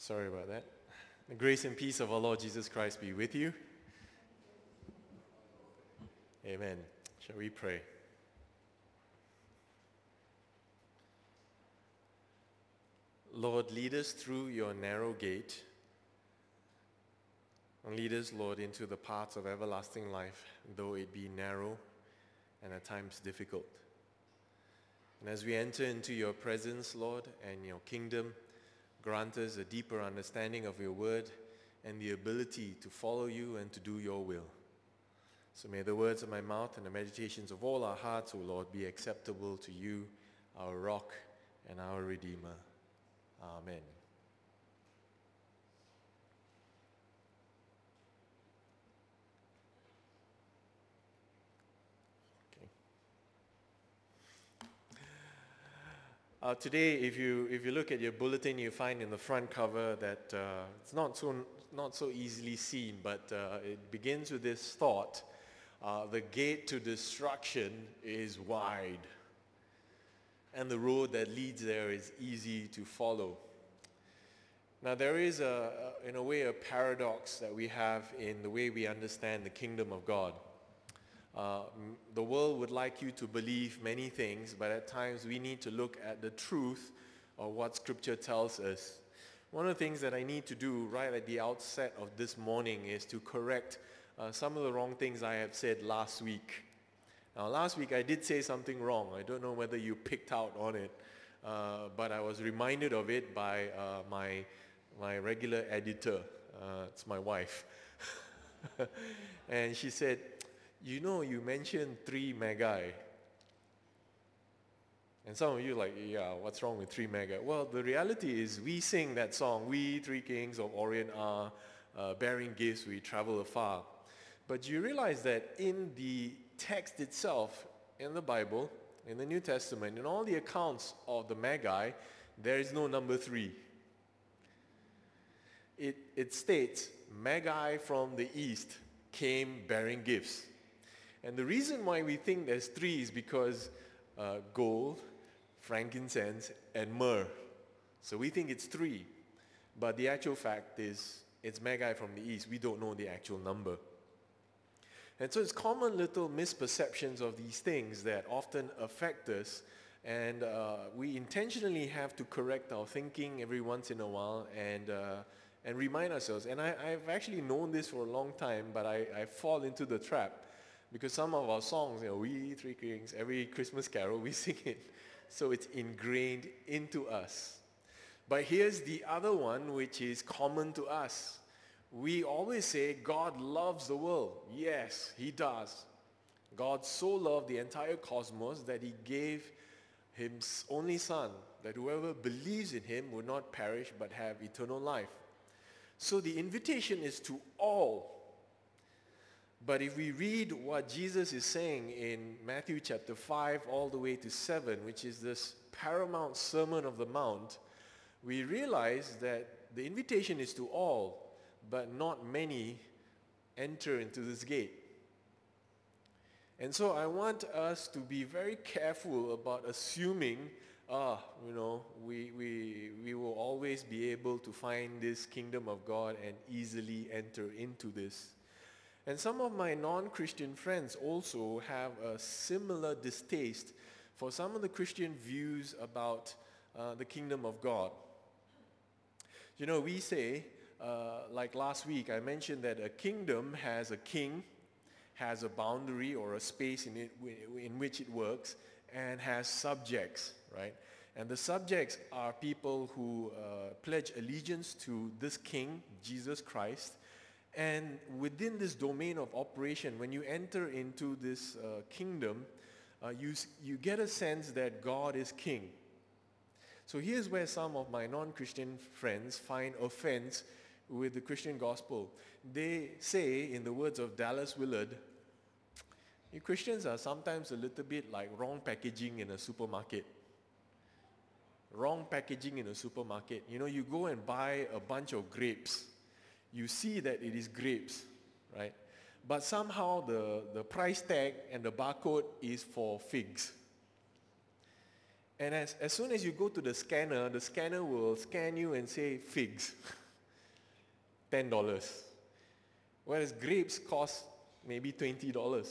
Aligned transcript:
Sorry 0.00 0.28
about 0.28 0.48
that. 0.48 0.64
The 1.28 1.34
grace 1.34 1.66
and 1.66 1.76
peace 1.76 2.00
of 2.00 2.10
our 2.10 2.18
Lord 2.18 2.40
Jesus 2.40 2.70
Christ 2.70 3.02
be 3.02 3.12
with 3.12 3.34
you. 3.34 3.52
Amen. 6.46 6.78
Shall 7.18 7.36
we 7.36 7.50
pray? 7.50 7.82
Lord, 13.34 13.70
lead 13.72 13.92
us 13.92 14.12
through 14.12 14.46
your 14.46 14.72
narrow 14.72 15.12
gate. 15.12 15.62
And 17.86 17.94
lead 17.94 18.14
us, 18.14 18.32
Lord, 18.32 18.58
into 18.58 18.86
the 18.86 18.96
paths 18.96 19.36
of 19.36 19.46
everlasting 19.46 20.10
life, 20.10 20.56
though 20.76 20.94
it 20.94 21.12
be 21.12 21.28
narrow 21.28 21.76
and 22.64 22.72
at 22.72 22.86
times 22.86 23.20
difficult. 23.22 23.66
And 25.20 25.28
as 25.28 25.44
we 25.44 25.54
enter 25.54 25.84
into 25.84 26.14
your 26.14 26.32
presence, 26.32 26.94
Lord, 26.94 27.24
and 27.46 27.66
your 27.66 27.80
kingdom, 27.80 28.32
grant 29.02 29.38
us 29.38 29.56
a 29.56 29.64
deeper 29.64 30.00
understanding 30.00 30.66
of 30.66 30.80
your 30.80 30.92
word 30.92 31.30
and 31.84 32.00
the 32.00 32.12
ability 32.12 32.76
to 32.80 32.88
follow 32.88 33.26
you 33.26 33.56
and 33.56 33.72
to 33.72 33.80
do 33.80 33.98
your 33.98 34.22
will. 34.22 34.46
So 35.54 35.68
may 35.68 35.82
the 35.82 35.94
words 35.94 36.22
of 36.22 36.28
my 36.28 36.40
mouth 36.40 36.76
and 36.76 36.86
the 36.86 36.90
meditations 36.90 37.50
of 37.50 37.64
all 37.64 37.84
our 37.84 37.96
hearts, 37.96 38.34
O 38.34 38.38
Lord, 38.38 38.70
be 38.72 38.84
acceptable 38.84 39.56
to 39.58 39.72
you, 39.72 40.06
our 40.58 40.76
rock 40.76 41.12
and 41.68 41.80
our 41.80 42.02
redeemer. 42.02 42.56
Amen. 43.42 43.99
Uh, 56.42 56.54
today, 56.54 56.94
if 56.94 57.18
you, 57.18 57.46
if 57.50 57.66
you 57.66 57.70
look 57.70 57.92
at 57.92 58.00
your 58.00 58.12
bulletin, 58.12 58.58
you 58.58 58.70
find 58.70 59.02
in 59.02 59.10
the 59.10 59.18
front 59.18 59.50
cover 59.50 59.94
that 59.96 60.32
uh, 60.32 60.62
it's 60.80 60.94
not 60.94 61.14
so, 61.14 61.34
not 61.76 61.94
so 61.94 62.08
easily 62.08 62.56
seen, 62.56 62.96
but 63.02 63.30
uh, 63.30 63.58
it 63.62 63.90
begins 63.90 64.30
with 64.30 64.42
this 64.42 64.72
thought. 64.72 65.22
Uh, 65.84 66.06
the 66.06 66.22
gate 66.22 66.66
to 66.66 66.80
destruction 66.80 67.86
is 68.02 68.40
wide, 68.40 69.06
and 70.54 70.70
the 70.70 70.78
road 70.78 71.12
that 71.12 71.28
leads 71.28 71.62
there 71.62 71.92
is 71.92 72.10
easy 72.18 72.68
to 72.68 72.86
follow. 72.86 73.36
Now, 74.82 74.94
there 74.94 75.18
is, 75.18 75.40
a, 75.40 75.92
in 76.08 76.16
a 76.16 76.22
way, 76.22 76.42
a 76.42 76.54
paradox 76.54 77.36
that 77.36 77.54
we 77.54 77.68
have 77.68 78.14
in 78.18 78.42
the 78.42 78.48
way 78.48 78.70
we 78.70 78.86
understand 78.86 79.44
the 79.44 79.50
kingdom 79.50 79.92
of 79.92 80.06
God. 80.06 80.32
Uh, 81.36 81.60
the 82.14 82.22
world 82.22 82.58
would 82.58 82.70
like 82.70 83.00
you 83.00 83.12
to 83.12 83.26
believe 83.26 83.82
many 83.82 84.08
things, 84.08 84.54
but 84.58 84.70
at 84.70 84.88
times 84.88 85.24
we 85.24 85.38
need 85.38 85.60
to 85.60 85.70
look 85.70 85.96
at 86.04 86.20
the 86.20 86.30
truth 86.30 86.92
of 87.38 87.52
what 87.52 87.76
Scripture 87.76 88.16
tells 88.16 88.58
us. 88.58 88.98
One 89.52 89.66
of 89.66 89.76
the 89.76 89.84
things 89.84 90.00
that 90.00 90.14
I 90.14 90.22
need 90.22 90.46
to 90.46 90.54
do 90.54 90.86
right 90.90 91.12
at 91.12 91.26
the 91.26 91.40
outset 91.40 91.94
of 92.00 92.08
this 92.16 92.36
morning 92.36 92.84
is 92.86 93.04
to 93.06 93.20
correct 93.20 93.78
uh, 94.18 94.30
some 94.30 94.56
of 94.56 94.64
the 94.64 94.72
wrong 94.72 94.94
things 94.94 95.22
I 95.22 95.34
have 95.34 95.54
said 95.54 95.82
last 95.82 96.20
week. 96.20 96.64
Now, 97.36 97.48
last 97.48 97.78
week 97.78 97.92
I 97.92 98.02
did 98.02 98.24
say 98.24 98.42
something 98.42 98.80
wrong. 98.80 99.08
I 99.16 99.22
don't 99.22 99.42
know 99.42 99.52
whether 99.52 99.76
you 99.76 99.94
picked 99.94 100.32
out 100.32 100.52
on 100.58 100.74
it, 100.74 100.90
uh, 101.44 101.88
but 101.96 102.12
I 102.12 102.20
was 102.20 102.42
reminded 102.42 102.92
of 102.92 103.08
it 103.08 103.34
by 103.34 103.68
uh, 103.68 104.02
my, 104.10 104.44
my 105.00 105.18
regular 105.18 105.64
editor. 105.70 106.20
Uh, 106.60 106.84
it's 106.88 107.06
my 107.06 107.18
wife. 107.18 107.64
and 109.48 109.74
she 109.74 109.90
said, 109.90 110.18
you 110.84 111.00
know, 111.00 111.22
you 111.22 111.40
mentioned 111.40 111.96
three 112.06 112.32
magi. 112.32 112.90
And 115.26 115.36
some 115.36 115.54
of 115.54 115.60
you 115.60 115.74
like, 115.74 115.94
yeah, 116.08 116.32
what's 116.32 116.62
wrong 116.62 116.78
with 116.78 116.90
three 116.90 117.06
magi? 117.06 117.38
Well, 117.42 117.66
the 117.66 117.82
reality 117.82 118.42
is 118.42 118.60
we 118.60 118.80
sing 118.80 119.14
that 119.14 119.34
song, 119.34 119.68
we 119.68 119.98
three 119.98 120.22
kings 120.22 120.58
of 120.58 120.70
Orient 120.74 121.10
are, 121.16 121.52
uh, 121.96 122.14
bearing 122.14 122.54
gifts, 122.56 122.86
we 122.86 123.00
travel 123.00 123.40
afar. 123.40 123.82
But 124.48 124.68
you 124.68 124.80
realize 124.80 125.22
that 125.22 125.50
in 125.58 125.90
the 125.96 126.32
text 126.56 127.00
itself, 127.00 127.66
in 127.98 128.14
the 128.14 128.22
Bible, 128.22 128.70
in 129.06 129.18
the 129.18 129.26
New 129.26 129.40
Testament, 129.40 129.98
in 129.98 130.06
all 130.06 130.24
the 130.24 130.36
accounts 130.36 130.94
of 131.06 131.28
the 131.28 131.34
magi, 131.34 131.90
there 132.42 132.58
is 132.58 132.72
no 132.72 132.86
number 132.86 133.16
three. 133.16 133.52
It, 135.78 135.96
it 136.16 136.34
states, 136.34 136.88
magi 137.22 137.76
from 137.76 138.16
the 138.16 138.28
east 138.34 138.78
came 139.12 139.62
bearing 139.68 140.02
gifts. 140.02 140.42
And 141.22 141.36
the 141.36 141.44
reason 141.44 141.84
why 141.84 142.02
we 142.02 142.16
think 142.16 142.46
there's 142.46 142.68
three 142.68 143.02
is 143.02 143.10
because 143.10 143.70
uh, 144.18 144.36
gold, 144.54 145.02
frankincense, 145.60 146.50
and 146.74 146.92
myrrh. 146.92 147.26
So 148.02 148.16
we 148.16 148.30
think 148.30 148.50
it's 148.50 148.66
three. 148.66 149.06
But 149.78 149.96
the 149.96 150.08
actual 150.08 150.34
fact 150.34 150.78
is 150.78 151.20
it's 151.42 151.60
Magi 151.60 151.92
from 151.94 152.10
the 152.14 152.22
east. 152.22 152.48
We 152.48 152.58
don't 152.58 152.80
know 152.80 152.94
the 152.94 153.08
actual 153.08 153.38
number. 153.38 153.76
And 155.18 155.30
so 155.30 155.40
it's 155.40 155.52
common 155.52 155.98
little 155.98 156.30
misperceptions 156.30 157.20
of 157.20 157.36
these 157.36 157.60
things 157.60 158.02
that 158.04 158.24
often 158.30 158.70
affect 158.80 159.28
us. 159.28 159.62
And 160.02 160.42
uh, 160.42 160.76
we 160.96 161.16
intentionally 161.16 161.86
have 161.88 162.16
to 162.16 162.24
correct 162.24 162.72
our 162.72 162.86
thinking 162.86 163.42
every 163.42 163.60
once 163.60 163.90
in 163.90 164.00
a 164.00 164.06
while 164.06 164.46
and, 164.56 164.88
uh, 164.88 165.16
and 165.66 165.76
remind 165.76 166.14
ourselves. 166.14 166.46
And 166.46 166.58
I, 166.58 166.74
have 166.90 167.10
actually 167.10 167.42
known 167.42 167.70
this 167.70 167.88
for 167.88 168.06
a 168.06 168.10
long 168.10 168.32
time, 168.38 168.66
but 168.72 168.86
I, 168.86 169.06
I 169.14 169.24
fall 169.26 169.62
into 169.62 169.84
the 169.84 169.98
trap 169.98 170.42
because 170.92 171.12
some 171.12 171.34
of 171.34 171.48
our 171.48 171.62
songs, 171.62 172.02
you 172.02 172.08
know, 172.08 172.16
we 172.16 172.54
three 172.54 172.74
kings, 172.74 173.14
every 173.16 173.46
Christmas 173.46 173.88
carol, 173.88 174.18
we 174.18 174.32
sing 174.44 174.56
it. 174.64 174.90
So 175.28 175.52
it's 175.52 175.66
ingrained 175.66 176.48
into 176.66 177.08
us. 177.08 177.58
But 178.28 178.44
here's 178.44 178.80
the 178.80 179.04
other 179.08 179.32
one 179.32 179.74
which 179.74 180.00
is 180.00 180.22
common 180.22 180.72
to 180.74 180.86
us. 180.86 181.38
We 181.92 182.22
always 182.22 182.64
say 182.64 182.94
God 182.94 183.40
loves 183.40 183.88
the 183.88 183.96
world. 183.96 184.38
Yes, 184.52 185.12
he 185.16 185.30
does. 185.30 185.84
God 186.56 186.84
so 186.84 187.10
loved 187.10 187.48
the 187.48 187.58
entire 187.58 187.96
cosmos 187.96 188.60
that 188.62 188.82
he 188.82 188.94
gave 189.04 189.52
his 190.12 190.64
only 190.68 190.98
son, 190.98 191.30
that 191.62 191.76
whoever 191.76 192.12
believes 192.12 192.72
in 192.72 192.82
him 192.82 193.10
would 193.12 193.26
not 193.26 193.52
perish 193.52 193.92
but 193.98 194.12
have 194.12 194.36
eternal 194.42 194.78
life. 194.78 195.08
So 195.98 196.20
the 196.20 196.38
invitation 196.38 197.00
is 197.00 197.20
to 197.20 197.40
all 197.58 198.19
but 199.66 199.82
if 199.82 199.96
we 199.96 200.10
read 200.10 200.52
what 200.52 200.88
Jesus 200.88 201.32
is 201.32 201.44
saying 201.44 201.90
in 201.90 202.36
Matthew 202.46 202.80
chapter 202.80 203.14
5 203.14 203.62
all 203.70 203.88
the 203.88 203.98
way 203.98 204.16
to 204.16 204.30
7, 204.30 204.84
which 204.84 205.04
is 205.04 205.20
this 205.20 205.54
paramount 205.72 206.36
Sermon 206.36 206.86
of 206.86 206.96
the 206.96 207.06
Mount, 207.06 207.58
we 208.24 208.42
realize 208.44 209.16
that 209.20 209.48
the 209.74 209.86
invitation 209.86 210.40
is 210.40 210.54
to 210.54 210.66
all, 210.68 211.30
but 211.68 211.94
not 211.94 212.26
many 212.26 212.78
enter 213.58 214.00
into 214.00 214.20
this 214.20 214.44
gate. 214.44 214.72
And 216.58 216.74
so 216.74 216.92
I 216.92 217.06
want 217.06 217.44
us 217.44 217.88
to 217.88 217.98
be 217.98 218.24
very 218.24 218.56
careful 218.56 219.32
about 219.34 219.64
assuming, 219.66 220.50
ah, 220.90 221.18
you 221.46 221.54
know, 221.54 221.82
we, 222.04 222.32
we, 222.36 222.90
we 223.02 223.14
will 223.14 223.32
always 223.32 223.82
be 223.82 224.10
able 224.10 224.38
to 224.38 224.52
find 224.52 225.00
this 225.00 225.26
kingdom 225.26 225.68
of 225.68 225.84
God 225.84 226.16
and 226.26 226.34
easily 226.50 227.08
enter 227.12 227.50
into 227.58 227.88
this. 227.88 228.28
And 229.10 229.18
some 229.18 229.40
of 229.40 229.50
my 229.50 229.74
non-Christian 229.74 230.54
friends 230.54 230.94
also 231.04 231.60
have 231.66 231.90
a 231.98 232.16
similar 232.16 232.94
distaste 232.94 233.72
for 234.14 234.30
some 234.30 234.54
of 234.54 234.62
the 234.62 234.68
Christian 234.68 235.14
views 235.14 235.74
about 235.82 236.32
uh, 236.78 236.94
the 236.94 237.04
kingdom 237.04 237.44
of 237.44 237.60
God. 237.60 237.90
You 239.58 239.66
know, 239.66 239.80
we 239.80 239.98
say, 239.98 240.44
uh, 240.80 241.22
like 241.32 241.56
last 241.56 241.88
week, 241.88 242.08
I 242.08 242.20
mentioned 242.20 242.62
that 242.62 242.78
a 242.78 242.88
kingdom 242.88 243.56
has 243.60 243.90
a 243.90 243.96
king, 243.96 244.44
has 245.14 245.42
a 245.42 245.48
boundary 245.48 246.14
or 246.14 246.36
a 246.36 246.40
space 246.40 246.86
in, 246.86 246.96
it, 246.96 247.10
in 247.60 247.80
which 247.80 248.00
it 248.00 248.12
works, 248.12 248.54
and 248.94 249.20
has 249.20 249.48
subjects, 249.48 250.34
right? 250.56 250.76
And 251.16 251.28
the 251.28 251.36
subjects 251.36 251.98
are 252.12 252.32
people 252.32 252.92
who 252.94 253.32
uh, 253.36 253.74
pledge 253.82 254.12
allegiance 254.16 254.72
to 254.74 255.10
this 255.18 255.36
king, 255.36 255.82
Jesus 256.00 256.40
Christ, 256.40 256.92
and 257.56 257.98
within 258.18 258.58
this 258.58 258.74
domain 258.74 259.18
of 259.18 259.28
operation, 259.34 259.98
when 259.98 260.12
you 260.12 260.22
enter 260.22 260.68
into 260.68 261.16
this 261.16 261.56
uh, 261.56 261.82
kingdom, 261.90 262.46
uh, 263.02 263.08
you, 263.08 263.34
you 263.62 263.76
get 263.76 263.98
a 263.98 264.06
sense 264.06 264.52
that 264.52 264.82
God 264.82 265.16
is 265.16 265.32
king. 265.32 265.70
So 266.86 266.98
here's 266.98 267.28
where 267.28 267.46
some 267.46 267.76
of 267.76 267.90
my 267.90 268.06
non-Christian 268.06 268.78
friends 268.92 269.38
find 269.38 269.74
offense 269.82 270.44
with 270.88 271.14
the 271.14 271.20
Christian 271.20 271.58
gospel. 271.58 272.10
They 272.52 272.92
say, 272.98 273.52
in 273.52 273.64
the 273.64 273.72
words 273.72 273.98
of 273.98 274.16
Dallas 274.16 274.56
Willard, 274.56 274.96
Christians 276.44 276.86
are 276.86 276.98
sometimes 276.98 277.50
a 277.50 277.56
little 277.56 277.84
bit 277.84 278.12
like 278.12 278.30
wrong 278.36 278.60
packaging 278.64 279.18
in 279.18 279.30
a 279.30 279.38
supermarket. 279.38 280.04
Wrong 281.72 282.06
packaging 282.08 282.58
in 282.58 282.68
a 282.68 282.74
supermarket. 282.74 283.44
You 283.48 283.58
know, 283.58 283.66
you 283.66 283.82
go 283.82 284.06
and 284.06 284.24
buy 284.24 284.66
a 284.72 284.78
bunch 284.78 285.12
of 285.12 285.30
grapes 285.30 285.84
you 286.52 286.68
see 286.68 287.00
that 287.00 287.22
it 287.22 287.34
is 287.34 287.48
grapes, 287.48 288.02
right? 288.56 288.72
But 289.26 289.42
somehow 289.42 290.06
the, 290.06 290.42
the 290.54 290.64
price 290.64 291.02
tag 291.02 291.34
and 291.52 291.62
the 291.62 291.72
barcode 291.72 292.24
is 292.42 292.62
for 292.62 292.98
figs. 292.98 293.52
And 295.38 295.54
as, 295.54 295.74
as 295.80 295.92
soon 295.92 296.12
as 296.12 296.24
you 296.24 296.32
go 296.32 296.48
to 296.48 296.60
the 296.60 296.74
scanner, 296.74 297.28
the 297.28 297.40
scanner 297.40 297.84
will 297.84 298.16
scan 298.16 298.56
you 298.56 298.74
and 298.74 298.88
say 298.88 299.18
figs, 299.18 299.74
$10. 301.32 302.02
Whereas 303.04 303.32
grapes 303.32 303.78
cost 303.78 304.24
maybe 304.66 304.92
$20. 304.92 305.66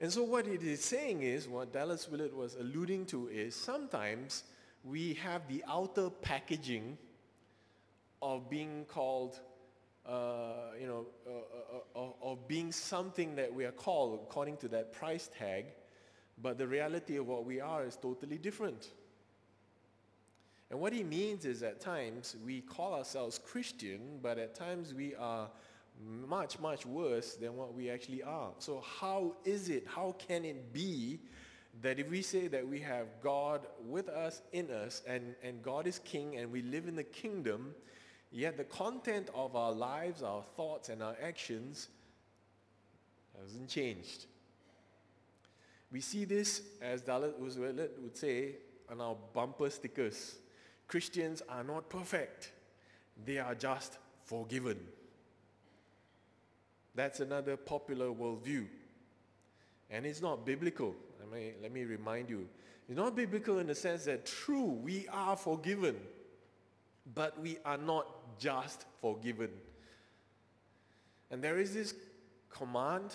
And 0.00 0.12
so 0.12 0.24
what 0.24 0.46
it 0.46 0.62
is 0.62 0.82
saying 0.82 1.22
is, 1.22 1.48
what 1.48 1.72
Dallas 1.72 2.08
Willard 2.08 2.34
was 2.34 2.56
alluding 2.56 3.06
to 3.06 3.28
is 3.28 3.54
sometimes 3.54 4.44
we 4.82 5.14
have 5.14 5.46
the 5.48 5.64
outer 5.68 6.10
packaging 6.10 6.98
of 8.24 8.48
being 8.48 8.86
called, 8.88 9.38
uh, 10.06 10.72
you 10.80 10.86
know, 10.86 11.06
uh, 11.26 11.98
uh, 11.98 12.02
uh 12.06 12.32
of 12.32 12.48
being 12.48 12.72
something 12.72 13.36
that 13.36 13.52
we 13.52 13.66
are 13.66 13.72
called 13.72 14.20
according 14.22 14.56
to 14.56 14.68
that 14.68 14.94
price 14.94 15.28
tag, 15.38 15.66
but 16.42 16.56
the 16.56 16.66
reality 16.66 17.16
of 17.16 17.26
what 17.26 17.44
we 17.44 17.60
are 17.60 17.84
is 17.84 17.96
totally 17.96 18.38
different. 18.38 18.88
And 20.70 20.80
what 20.80 20.94
he 20.94 21.04
means 21.04 21.44
is 21.44 21.62
at 21.62 21.80
times 21.80 22.34
we 22.44 22.62
call 22.62 22.94
ourselves 22.94 23.38
Christian, 23.38 24.18
but 24.22 24.38
at 24.38 24.54
times 24.54 24.94
we 24.94 25.14
are 25.16 25.50
much, 26.26 26.58
much 26.58 26.86
worse 26.86 27.34
than 27.34 27.56
what 27.56 27.74
we 27.74 27.90
actually 27.90 28.22
are. 28.22 28.52
So 28.58 28.82
how 29.00 29.36
is 29.44 29.68
it, 29.68 29.86
how 29.86 30.16
can 30.18 30.46
it 30.46 30.72
be 30.72 31.20
that 31.82 31.98
if 31.98 32.10
we 32.10 32.22
say 32.22 32.48
that 32.48 32.66
we 32.66 32.80
have 32.80 33.06
God 33.22 33.66
with 33.86 34.08
us, 34.08 34.40
in 34.52 34.70
us, 34.70 35.02
and, 35.06 35.34
and 35.42 35.62
God 35.62 35.86
is 35.86 35.98
king 35.98 36.36
and 36.36 36.50
we 36.50 36.62
live 36.62 36.88
in 36.88 36.96
the 36.96 37.04
kingdom, 37.04 37.74
yet 38.34 38.56
the 38.56 38.64
content 38.64 39.30
of 39.34 39.54
our 39.54 39.72
lives, 39.72 40.22
our 40.22 40.42
thoughts, 40.56 40.88
and 40.88 41.02
our 41.02 41.16
actions 41.22 41.88
hasn't 43.40 43.68
changed. 43.68 44.26
We 45.92 46.00
see 46.00 46.24
this, 46.24 46.62
as 46.82 47.02
Dallas 47.02 47.32
would 47.38 48.16
say, 48.16 48.56
on 48.90 49.00
our 49.00 49.16
bumper 49.32 49.70
stickers. 49.70 50.34
Christians 50.88 51.42
are 51.48 51.62
not 51.62 51.88
perfect. 51.88 52.50
They 53.24 53.38
are 53.38 53.54
just 53.54 53.98
forgiven. 54.24 54.80
That's 56.96 57.20
another 57.20 57.56
popular 57.56 58.08
worldview. 58.08 58.66
And 59.90 60.04
it's 60.04 60.20
not 60.20 60.44
biblical. 60.44 60.96
I 61.22 61.34
mean, 61.34 61.52
let 61.62 61.72
me 61.72 61.84
remind 61.84 62.28
you. 62.28 62.48
It's 62.88 62.96
not 62.96 63.14
biblical 63.14 63.60
in 63.60 63.68
the 63.68 63.74
sense 63.74 64.04
that 64.06 64.26
true, 64.26 64.64
we 64.82 65.06
are 65.12 65.36
forgiven, 65.36 65.96
but 67.12 67.40
we 67.40 67.58
are 67.64 67.76
not 67.76 68.38
just 68.38 68.86
forgiven. 69.00 69.50
And 71.30 71.42
there 71.42 71.58
is 71.58 71.74
this 71.74 71.94
command, 72.50 73.14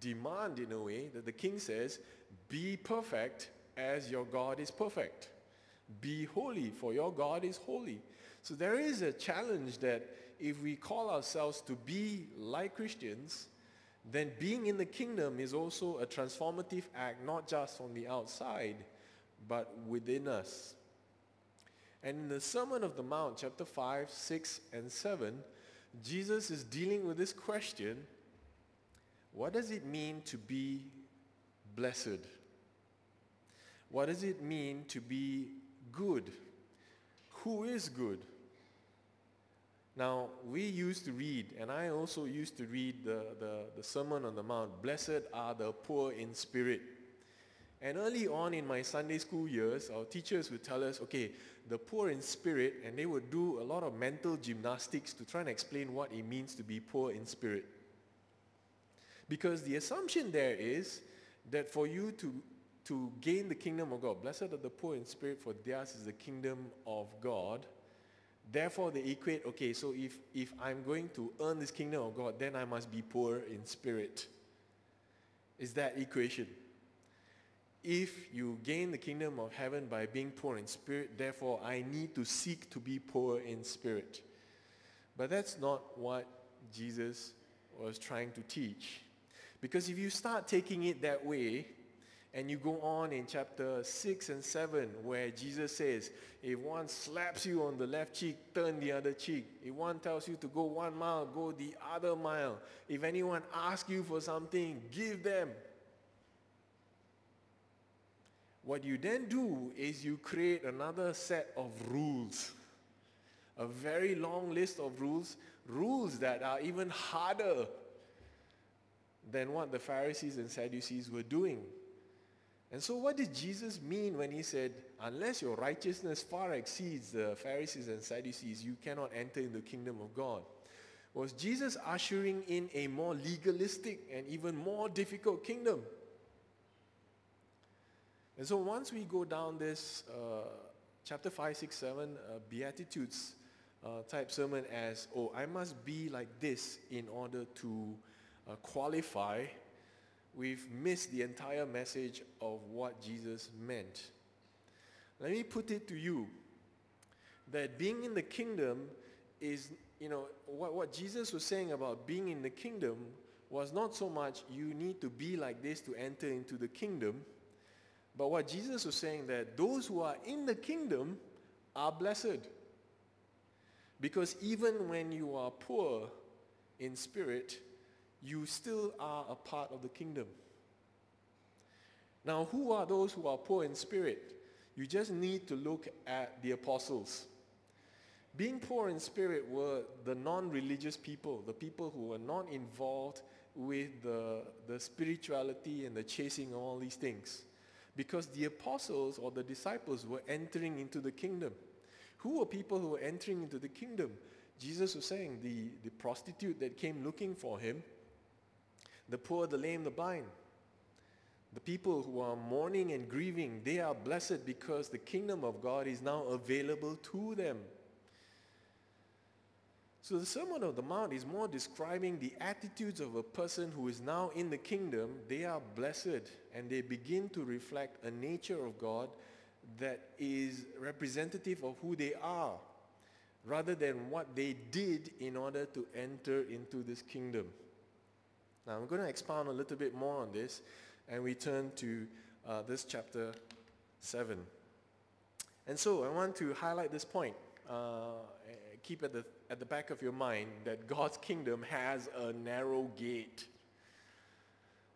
demand 0.00 0.58
in 0.58 0.72
a 0.72 0.78
way, 0.78 1.08
that 1.08 1.24
the 1.24 1.32
king 1.32 1.58
says, 1.58 1.98
be 2.48 2.76
perfect 2.76 3.50
as 3.76 4.10
your 4.10 4.24
God 4.24 4.60
is 4.60 4.70
perfect. 4.70 5.28
Be 6.00 6.24
holy, 6.24 6.70
for 6.70 6.92
your 6.92 7.12
God 7.12 7.44
is 7.44 7.58
holy. 7.58 8.00
So 8.42 8.54
there 8.54 8.78
is 8.78 9.02
a 9.02 9.12
challenge 9.12 9.78
that 9.78 10.08
if 10.38 10.62
we 10.62 10.76
call 10.76 11.10
ourselves 11.10 11.60
to 11.62 11.72
be 11.72 12.28
like 12.38 12.76
Christians, 12.76 13.48
then 14.10 14.30
being 14.38 14.66
in 14.66 14.76
the 14.76 14.84
kingdom 14.84 15.40
is 15.40 15.52
also 15.52 15.98
a 15.98 16.06
transformative 16.06 16.84
act, 16.96 17.24
not 17.24 17.48
just 17.48 17.80
on 17.80 17.92
the 17.92 18.06
outside, 18.06 18.76
but 19.48 19.76
within 19.88 20.28
us. 20.28 20.74
And 22.06 22.18
in 22.18 22.28
the 22.28 22.40
Sermon 22.40 22.84
of 22.84 22.96
the 22.96 23.02
Mount, 23.02 23.38
chapter 23.38 23.64
5, 23.64 24.08
6, 24.08 24.60
and 24.72 24.92
7, 24.92 25.40
Jesus 26.04 26.52
is 26.52 26.62
dealing 26.62 27.04
with 27.04 27.16
this 27.16 27.32
question 27.32 27.96
what 29.32 29.52
does 29.52 29.72
it 29.72 29.84
mean 29.84 30.22
to 30.26 30.38
be 30.38 30.84
blessed? 31.74 32.20
What 33.90 34.06
does 34.06 34.22
it 34.22 34.40
mean 34.40 34.84
to 34.86 35.00
be 35.00 35.48
good? 35.90 36.30
Who 37.42 37.64
is 37.64 37.88
good? 37.88 38.20
Now, 39.96 40.28
we 40.48 40.62
used 40.62 41.04
to 41.06 41.12
read, 41.12 41.56
and 41.60 41.72
I 41.72 41.88
also 41.88 42.24
used 42.24 42.56
to 42.58 42.66
read 42.66 43.04
the, 43.04 43.24
the, 43.40 43.64
the, 43.76 43.82
Sermon 43.82 44.24
on 44.24 44.36
the 44.36 44.44
Mount, 44.44 44.80
Blessed 44.80 45.22
are 45.34 45.54
the 45.54 45.72
poor 45.72 46.12
in 46.12 46.34
spirit. 46.34 46.82
And 47.82 47.98
early 47.98 48.26
on 48.26 48.54
in 48.54 48.66
my 48.66 48.82
Sunday 48.82 49.18
school 49.18 49.46
years, 49.46 49.90
our 49.90 50.04
teachers 50.04 50.50
would 50.50 50.64
tell 50.64 50.82
us, 50.82 51.00
okay, 51.02 51.32
the 51.68 51.76
poor 51.76 52.10
in 52.10 52.22
spirit, 52.22 52.74
and 52.84 52.98
they 52.98 53.06
would 53.06 53.30
do 53.30 53.60
a 53.60 53.64
lot 53.64 53.82
of 53.82 53.94
mental 53.98 54.36
gymnastics 54.36 55.12
to 55.14 55.24
try 55.24 55.40
and 55.40 55.48
explain 55.48 55.92
what 55.92 56.10
it 56.12 56.26
means 56.26 56.54
to 56.54 56.62
be 56.62 56.80
poor 56.80 57.12
in 57.12 57.26
spirit. 57.26 57.64
Because 59.28 59.62
the 59.62 59.76
assumption 59.76 60.32
there 60.32 60.54
is 60.54 61.00
that 61.50 61.70
for 61.70 61.86
you 61.86 62.12
to, 62.12 62.32
to 62.84 63.12
gain 63.20 63.48
the 63.48 63.54
kingdom 63.54 63.92
of 63.92 64.00
God, 64.00 64.22
blessed 64.22 64.42
are 64.42 64.56
the 64.56 64.70
poor 64.70 64.94
in 64.94 65.04
spirit, 65.04 65.42
for 65.42 65.52
theirs 65.64 65.94
is 65.94 66.04
the 66.04 66.12
kingdom 66.12 66.66
of 66.86 67.08
God 67.20 67.66
Therefore, 68.50 68.92
they 68.92 69.00
equate, 69.00 69.44
okay, 69.46 69.72
so 69.72 69.92
if, 69.96 70.18
if 70.32 70.52
I'm 70.62 70.82
going 70.84 71.08
to 71.16 71.32
earn 71.40 71.58
this 71.58 71.72
kingdom 71.72 72.02
of 72.02 72.16
God, 72.16 72.38
then 72.38 72.54
I 72.54 72.64
must 72.64 72.90
be 72.92 73.02
poor 73.02 73.38
in 73.50 73.66
spirit. 73.66 74.26
Is 75.58 75.72
that 75.72 75.94
equation? 75.98 76.46
If 77.88 78.34
you 78.34 78.58
gain 78.64 78.90
the 78.90 78.98
kingdom 78.98 79.38
of 79.38 79.52
heaven 79.52 79.86
by 79.86 80.06
being 80.06 80.32
poor 80.32 80.58
in 80.58 80.66
spirit, 80.66 81.16
therefore 81.16 81.60
I 81.64 81.84
need 81.88 82.16
to 82.16 82.24
seek 82.24 82.68
to 82.70 82.80
be 82.80 82.98
poor 82.98 83.38
in 83.38 83.62
spirit. 83.62 84.22
But 85.16 85.30
that's 85.30 85.56
not 85.60 85.96
what 85.96 86.26
Jesus 86.74 87.32
was 87.80 87.96
trying 87.96 88.32
to 88.32 88.40
teach. 88.42 89.02
Because 89.60 89.88
if 89.88 90.00
you 90.00 90.10
start 90.10 90.48
taking 90.48 90.82
it 90.82 91.00
that 91.02 91.24
way, 91.24 91.66
and 92.34 92.50
you 92.50 92.56
go 92.56 92.80
on 92.80 93.12
in 93.12 93.24
chapter 93.24 93.84
6 93.84 94.28
and 94.30 94.44
7 94.44 94.90
where 95.04 95.30
Jesus 95.30 95.76
says, 95.76 96.10
if 96.42 96.58
one 96.58 96.88
slaps 96.88 97.46
you 97.46 97.62
on 97.62 97.78
the 97.78 97.86
left 97.86 98.14
cheek, 98.14 98.36
turn 98.52 98.80
the 98.80 98.90
other 98.90 99.12
cheek. 99.12 99.46
If 99.64 99.72
one 99.72 100.00
tells 100.00 100.26
you 100.28 100.36
to 100.40 100.48
go 100.48 100.64
one 100.64 100.96
mile, 100.96 101.24
go 101.24 101.52
the 101.52 101.74
other 101.94 102.16
mile. 102.16 102.58
If 102.88 103.04
anyone 103.04 103.42
asks 103.54 103.88
you 103.88 104.02
for 104.02 104.20
something, 104.20 104.82
give 104.90 105.22
them. 105.22 105.48
What 108.66 108.82
you 108.82 108.98
then 108.98 109.26
do 109.28 109.70
is 109.78 110.04
you 110.04 110.16
create 110.16 110.64
another 110.64 111.14
set 111.14 111.52
of 111.56 111.70
rules. 111.88 112.50
A 113.58 113.66
very 113.66 114.16
long 114.16 114.52
list 114.52 114.80
of 114.80 115.00
rules, 115.00 115.36
rules 115.68 116.18
that 116.18 116.42
are 116.42 116.60
even 116.60 116.90
harder 116.90 117.66
than 119.30 119.52
what 119.52 119.70
the 119.70 119.78
Pharisees 119.78 120.36
and 120.36 120.50
Sadducees 120.50 121.08
were 121.08 121.22
doing. 121.22 121.62
And 122.72 122.82
so 122.82 122.96
what 122.96 123.16
did 123.16 123.32
Jesus 123.32 123.80
mean 123.80 124.18
when 124.18 124.32
he 124.32 124.42
said, 124.42 124.72
unless 125.00 125.40
your 125.40 125.54
righteousness 125.54 126.24
far 126.24 126.54
exceeds 126.54 127.12
the 127.12 127.36
Pharisees 127.36 127.86
and 127.86 128.02
Sadducees, 128.02 128.64
you 128.64 128.76
cannot 128.82 129.12
enter 129.14 129.38
in 129.38 129.52
the 129.52 129.60
kingdom 129.60 129.98
of 130.02 130.12
God? 130.12 130.42
Was 131.14 131.32
Jesus 131.32 131.76
ushering 131.86 132.42
in 132.48 132.68
a 132.74 132.88
more 132.88 133.14
legalistic 133.14 134.00
and 134.12 134.26
even 134.26 134.56
more 134.56 134.88
difficult 134.88 135.44
kingdom? 135.44 135.82
And 138.38 138.46
so 138.46 138.56
once 138.56 138.92
we 138.92 139.04
go 139.04 139.24
down 139.24 139.58
this 139.58 140.04
uh, 140.10 140.48
chapter 141.04 141.30
5, 141.30 141.56
6, 141.56 141.76
7 141.76 141.98
uh, 142.16 142.38
Beatitudes 142.50 143.34
uh, 143.84 144.02
type 144.08 144.30
sermon 144.30 144.64
as, 144.72 145.08
oh, 145.16 145.32
I 145.34 145.46
must 145.46 145.84
be 145.84 146.08
like 146.08 146.28
this 146.40 146.78
in 146.90 147.08
order 147.08 147.44
to 147.44 147.94
uh, 148.50 148.56
qualify 148.56 149.44
we've 150.36 150.70
missed 150.70 151.10
the 151.12 151.22
entire 151.22 151.64
message 151.64 152.22
of 152.40 152.60
what 152.70 153.00
Jesus 153.00 153.48
meant. 153.58 154.10
Let 155.18 155.30
me 155.30 155.42
put 155.42 155.70
it 155.70 155.88
to 155.88 155.96
you 155.96 156.28
that 157.50 157.78
being 157.78 158.04
in 158.04 158.12
the 158.12 158.22
kingdom 158.22 158.82
is, 159.40 159.70
you 159.98 160.10
know, 160.10 160.26
what, 160.44 160.74
what 160.74 160.92
Jesus 160.92 161.32
was 161.32 161.44
saying 161.44 161.72
about 161.72 162.06
being 162.06 162.28
in 162.28 162.42
the 162.42 162.50
kingdom 162.50 162.96
was 163.48 163.72
not 163.72 163.94
so 163.94 164.10
much 164.10 164.42
you 164.50 164.74
need 164.74 165.00
to 165.00 165.08
be 165.08 165.36
like 165.36 165.62
this 165.62 165.80
to 165.80 165.94
enter 165.94 166.28
into 166.28 166.56
the 166.56 166.68
kingdom, 166.68 167.22
but 168.16 168.30
what 168.30 168.48
Jesus 168.48 168.84
was 168.84 168.94
saying 168.94 169.26
that 169.26 169.56
those 169.56 169.86
who 169.86 170.00
are 170.00 170.16
in 170.24 170.46
the 170.46 170.54
kingdom 170.54 171.18
are 171.74 171.92
blessed. 171.92 172.48
Because 174.00 174.36
even 174.40 174.88
when 174.88 175.12
you 175.12 175.36
are 175.36 175.50
poor 175.50 176.08
in 176.78 176.96
spirit, 176.96 177.60
you 178.22 178.46
still 178.46 178.94
are 178.98 179.24
a 179.28 179.34
part 179.34 179.70
of 179.72 179.82
the 179.82 179.88
kingdom. 179.88 180.26
Now, 182.24 182.48
who 182.50 182.72
are 182.72 182.86
those 182.86 183.12
who 183.12 183.28
are 183.28 183.38
poor 183.38 183.64
in 183.64 183.74
spirit? 183.74 184.34
You 184.76 184.86
just 184.86 185.10
need 185.10 185.46
to 185.48 185.54
look 185.54 185.88
at 186.06 186.42
the 186.42 186.50
apostles. 186.50 187.26
Being 188.36 188.58
poor 188.58 188.88
in 188.90 189.00
spirit 189.00 189.48
were 189.48 189.82
the 190.04 190.14
non-religious 190.14 190.96
people, 190.96 191.42
the 191.46 191.52
people 191.54 191.90
who 191.94 192.08
were 192.08 192.18
not 192.18 192.50
involved 192.50 193.22
with 193.54 194.02
the, 194.02 194.42
the 194.66 194.78
spirituality 194.78 195.86
and 195.86 195.96
the 195.96 196.02
chasing 196.02 196.52
of 196.52 196.58
all 196.58 196.78
these 196.78 196.96
things. 196.96 197.45
Because 197.96 198.26
the 198.28 198.44
apostles 198.44 199.18
or 199.18 199.30
the 199.30 199.42
disciples 199.42 200.06
were 200.06 200.22
entering 200.28 200.78
into 200.78 201.00
the 201.00 201.10
kingdom. 201.10 201.52
Who 202.18 202.38
were 202.38 202.46
people 202.46 202.78
who 202.78 202.88
were 202.88 202.98
entering 202.98 203.42
into 203.42 203.58
the 203.58 203.68
kingdom? 203.68 204.10
Jesus 204.58 204.94
was 204.94 205.06
saying 205.06 205.38
the, 205.42 205.70
the 205.82 205.90
prostitute 205.90 206.60
that 206.60 206.76
came 206.76 207.04
looking 207.04 207.34
for 207.34 207.58
him 207.58 207.82
the 209.08 209.18
poor, 209.18 209.46
the 209.46 209.56
lame, 209.56 209.84
the 209.84 209.90
blind. 209.90 210.26
The 211.52 211.60
people 211.60 212.02
who 212.02 212.20
are 212.20 212.36
mourning 212.36 212.92
and 212.92 213.08
grieving, 213.08 213.62
they 213.64 213.78
are 213.78 213.94
blessed 213.94 214.44
because 214.44 214.88
the 214.88 214.98
kingdom 214.98 215.44
of 215.44 215.62
God 215.62 215.86
is 215.86 216.02
now 216.02 216.24
available 216.24 216.96
to 216.96 217.34
them. 217.34 217.58
So 220.06 220.20
the 220.20 220.24
Sermon 220.24 220.62
of 220.62 220.76
the 220.76 220.82
Mount 220.82 221.12
is 221.12 221.26
more 221.26 221.48
describing 221.48 222.20
the 222.20 222.32
attitudes 222.40 223.00
of 223.00 223.16
a 223.16 223.24
person 223.24 223.72
who 223.74 223.88
is 223.88 224.00
now 224.00 224.30
in 224.36 224.50
the 224.50 224.56
kingdom. 224.56 225.16
They 225.26 225.44
are 225.44 225.60
blessed 225.74 226.30
and 226.54 226.70
they 226.70 226.80
begin 226.80 227.28
to 227.30 227.42
reflect 227.42 228.04
a 228.04 228.12
nature 228.12 228.64
of 228.64 228.78
God 228.78 229.08
that 229.80 230.10
is 230.16 230.64
representative 230.78 231.64
of 231.64 231.74
who 231.82 231.96
they 231.96 232.12
are 232.22 232.52
rather 233.44 233.74
than 233.74 234.08
what 234.08 234.36
they 234.36 234.54
did 234.70 235.10
in 235.18 235.36
order 235.36 235.66
to 235.74 235.84
enter 235.92 236.42
into 236.42 236.84
this 236.84 237.02
kingdom. 237.02 237.46
Now 238.64 238.76
I'm 238.76 238.86
going 238.86 239.02
to 239.02 239.08
expound 239.08 239.48
a 239.48 239.52
little 239.52 239.76
bit 239.76 239.92
more 239.92 240.22
on 240.22 240.30
this 240.30 240.62
and 241.08 241.20
we 241.20 241.34
turn 241.34 241.72
to 241.78 242.06
uh, 242.48 242.62
this 242.62 242.84
chapter 242.84 243.32
7. 244.02 244.38
And 245.66 245.76
so 245.76 246.04
I 246.04 246.10
want 246.10 246.36
to 246.36 246.54
highlight 246.54 246.92
this 246.92 247.04
point. 247.04 247.34
Uh, 247.68 248.20
keep 248.84 249.02
at 249.02 249.12
the, 249.12 249.24
at 249.50 249.58
the 249.58 249.64
back 249.64 249.90
of 249.90 250.02
your 250.02 250.12
mind 250.12 250.48
that 250.64 250.86
God's 250.86 251.16
kingdom 251.18 251.64
has 251.68 252.08
a 252.16 252.32
narrow 252.32 252.90
gate. 252.96 253.46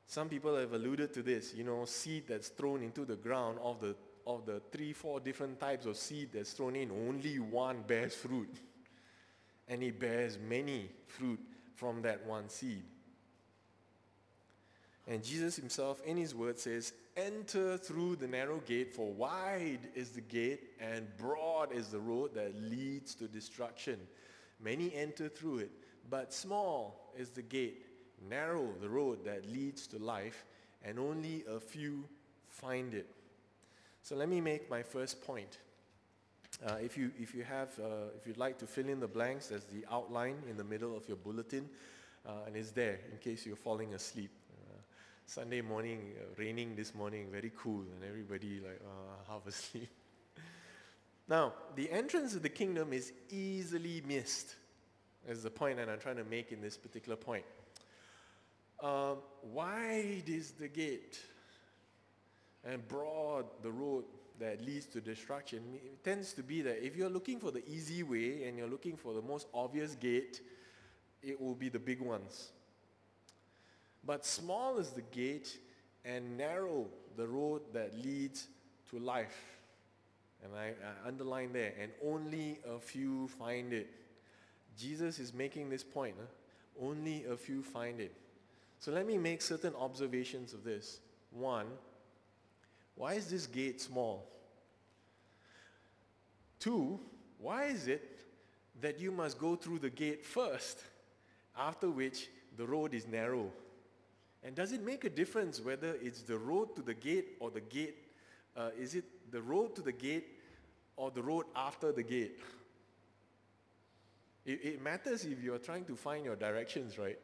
Some 0.07 0.29
people 0.29 0.57
have 0.57 0.73
alluded 0.73 1.13
to 1.15 1.23
this, 1.23 1.55
you 1.55 1.65
know, 1.65 1.85
seed 1.85 2.25
that's 2.29 2.49
thrown 2.49 2.83
into 2.83 3.05
the 3.05 3.17
ground 3.17 3.59
of 3.63 3.81
the, 3.81 3.95
of 4.27 4.45
the 4.47 4.61
three, 4.73 4.93
four 4.93 5.21
different 5.21 5.61
types 5.61 5.87
of 5.87 5.97
seed 5.97 6.31
that's 6.33 6.53
thrown 6.53 6.75
in, 6.75 6.91
only 6.91 7.39
one 7.39 7.83
bears 7.87 8.15
fruit. 8.15 8.61
And 9.69 9.83
it 9.83 10.01
bears 10.01 10.37
many 10.49 10.91
fruit 11.07 11.41
from 11.77 12.03
that 12.03 12.27
one 12.27 12.49
seed. 12.49 12.83
And 15.07 15.25
Jesus 15.25 15.57
himself, 15.57 16.01
in 16.05 16.17
his 16.17 16.35
word, 16.35 16.59
says, 16.59 16.93
Enter 17.17 17.77
through 17.77 18.17
the 18.17 18.29
narrow 18.29 18.61
gate, 18.61 18.95
for 18.95 19.13
wide 19.13 19.89
is 19.95 20.11
the 20.11 20.21
gate 20.21 20.71
and 20.81 21.07
broad 21.19 21.73
is 21.73 21.89
the 21.89 21.99
road 21.99 22.35
that 22.35 22.55
leads 22.55 23.15
to 23.17 23.27
destruction. 23.27 23.99
Many 24.63 24.95
enter 24.95 25.29
through 25.29 25.59
it, 25.59 25.71
but 26.09 26.33
small 26.33 27.13
is 27.17 27.31
the 27.31 27.43
gate, 27.43 27.87
narrow 28.29 28.69
the 28.81 28.89
road 28.89 29.25
that 29.25 29.51
leads 29.51 29.87
to 29.89 29.99
life, 29.99 30.45
and 30.83 30.99
only 30.99 31.45
a 31.49 31.59
few 31.59 32.05
find 32.49 32.95
it. 32.95 33.09
So 34.03 34.17
let 34.17 34.29
me 34.29 34.41
make 34.41 34.71
my 34.71 34.83
first 34.83 35.23
point. 35.23 35.59
Uh, 36.67 36.75
if, 36.83 36.97
you, 36.99 37.11
if, 37.19 37.35
you 37.35 37.43
have, 37.45 37.69
uh, 37.79 38.09
if 38.17 38.27
you'd 38.27 38.37
like 38.37 38.59
to 38.59 38.67
fill 38.67 38.89
in 38.89 39.01
the 39.01 39.09
blanks, 39.09 39.49
there's 39.49 39.65
the 39.65 39.85
outline 39.91 40.37
in 40.49 40.57
the 40.57 40.65
middle 40.65 40.97
of 40.97 41.07
your 41.09 41.17
bulletin, 41.17 41.69
uh, 42.27 42.33
and 42.47 42.57
it's 42.57 42.71
there 42.73 43.01
in 43.11 43.19
case 43.19 43.47
you're 43.47 43.57
falling 43.57 43.95
asleep. 43.95 44.31
Sunday 45.31 45.61
morning, 45.61 46.11
uh, 46.19 46.25
raining 46.39 46.75
this 46.75 46.93
morning, 46.93 47.29
very 47.31 47.53
cool, 47.57 47.83
and 47.83 48.03
everybody 48.03 48.59
like 48.59 48.81
uh, 48.85 49.33
half 49.33 49.47
asleep. 49.47 49.89
Now, 51.31 51.55
the 51.77 51.91
entrance 51.91 52.35
of 52.35 52.43
the 52.43 52.49
kingdom 52.49 52.93
is 52.93 53.13
easily 53.31 54.03
missed. 54.07 54.57
Is 55.29 55.43
the 55.43 55.51
point 55.51 55.77
that 55.77 55.89
I'm 55.89 56.01
trying 56.01 56.17
to 56.17 56.25
make 56.25 56.51
in 56.51 56.61
this 56.61 56.77
particular 56.77 57.17
point. 57.17 57.45
Um, 58.83 59.19
wide 59.43 60.25
is 60.27 60.53
the 60.53 60.67
gate, 60.67 61.21
and 62.65 62.87
broad 62.89 63.45
the 63.63 63.71
road 63.71 64.05
that 64.41 64.65
leads 64.65 64.87
to 64.87 65.01
destruction. 65.01 65.61
It 65.75 66.03
tends 66.03 66.33
to 66.33 66.43
be 66.43 66.63
that 66.63 66.85
if 66.85 66.97
you're 66.97 67.11
looking 67.11 67.39
for 67.39 67.51
the 67.51 67.63
easy 67.69 68.03
way 68.03 68.45
and 68.45 68.57
you're 68.57 68.69
looking 68.69 68.97
for 68.97 69.13
the 69.13 69.23
most 69.23 69.47
obvious 69.53 69.95
gate, 69.95 70.41
it 71.23 71.39
will 71.41 71.55
be 71.55 71.69
the 71.69 71.79
big 71.79 72.01
ones. 72.01 72.49
But 74.05 74.25
small 74.25 74.79
is 74.79 74.91
the 74.91 75.03
gate 75.03 75.59
and 76.05 76.39
narrow 76.39 76.87
the 77.17 77.29
road 77.29 77.61
that 77.75 77.95
leads 78.03 78.49
to 78.91 78.99
life. 78.99 79.60
And 80.43 80.53
I, 80.57 80.69
uh, 80.71 81.05
I 81.05 81.09
underline 81.09 81.53
there, 81.53 81.73
and 81.81 81.93
only 82.05 82.59
a 82.69 82.79
few 82.79 83.29
find 83.29 83.73
it. 83.73 83.91
Jesus 84.79 85.19
is 85.19 85.35
making 85.35 85.69
this 85.69 85.85
point. 85.85 86.15
Huh? 86.19 86.87
Only 86.87 87.25
a 87.25 87.37
few 87.37 87.63
find 87.63 88.01
it. 88.01 88.15
So 88.79 88.91
let 88.91 89.07
me 89.07 89.19
make 89.19 89.43
certain 89.43 89.75
observations 89.75 90.55
of 90.55 90.65
this. 90.65 91.01
One, 91.31 91.67
why 92.95 93.15
is 93.15 93.31
this 93.31 93.47
gate 93.47 93.81
small? 93.81 94.27
Two, 96.59 97.01
why 97.39 97.65
is 97.65 97.87
it 97.87 98.21
that 98.81 98.99
you 98.99 99.11
must 99.11 99.39
go 99.39 99.57
through 99.57 99.79
the 99.81 99.91
gate 99.91 100.25
first, 100.25 100.81
after 101.57 101.91
which 101.91 102.29
the 102.57 102.67
road 102.67 102.95
is 102.95 103.07
narrow? 103.07 103.51
And 104.43 104.55
does 104.55 104.73
it 104.73 104.83
make 104.83 105.05
a 105.05 105.11
difference 105.11 105.61
whether 105.61 105.97
it's 106.01 106.23
the 106.23 106.39
road 106.39 106.75
to 106.77 106.83
the 106.83 106.95
gate 106.95 107.37
or 107.41 107.51
the 107.51 107.61
gate? 107.61 107.97
Uh, 108.57 108.71
is 108.79 108.95
it 108.95 109.05
the 109.31 109.41
road 109.41 109.75
to 109.77 109.83
the 109.83 109.93
gate 109.93 110.27
or 110.97 111.11
the 111.11 111.23
road 111.23 111.47
after 111.55 111.93
the 111.93 112.03
gate? 112.03 112.39
It, 114.45 114.61
it 114.65 114.83
matters 114.83 115.25
if 115.25 115.43
you're 115.43 115.59
trying 115.59 115.85
to 115.85 115.97
find 115.97 116.25
your 116.25 116.37
directions, 116.37 116.99
right? 116.99 117.19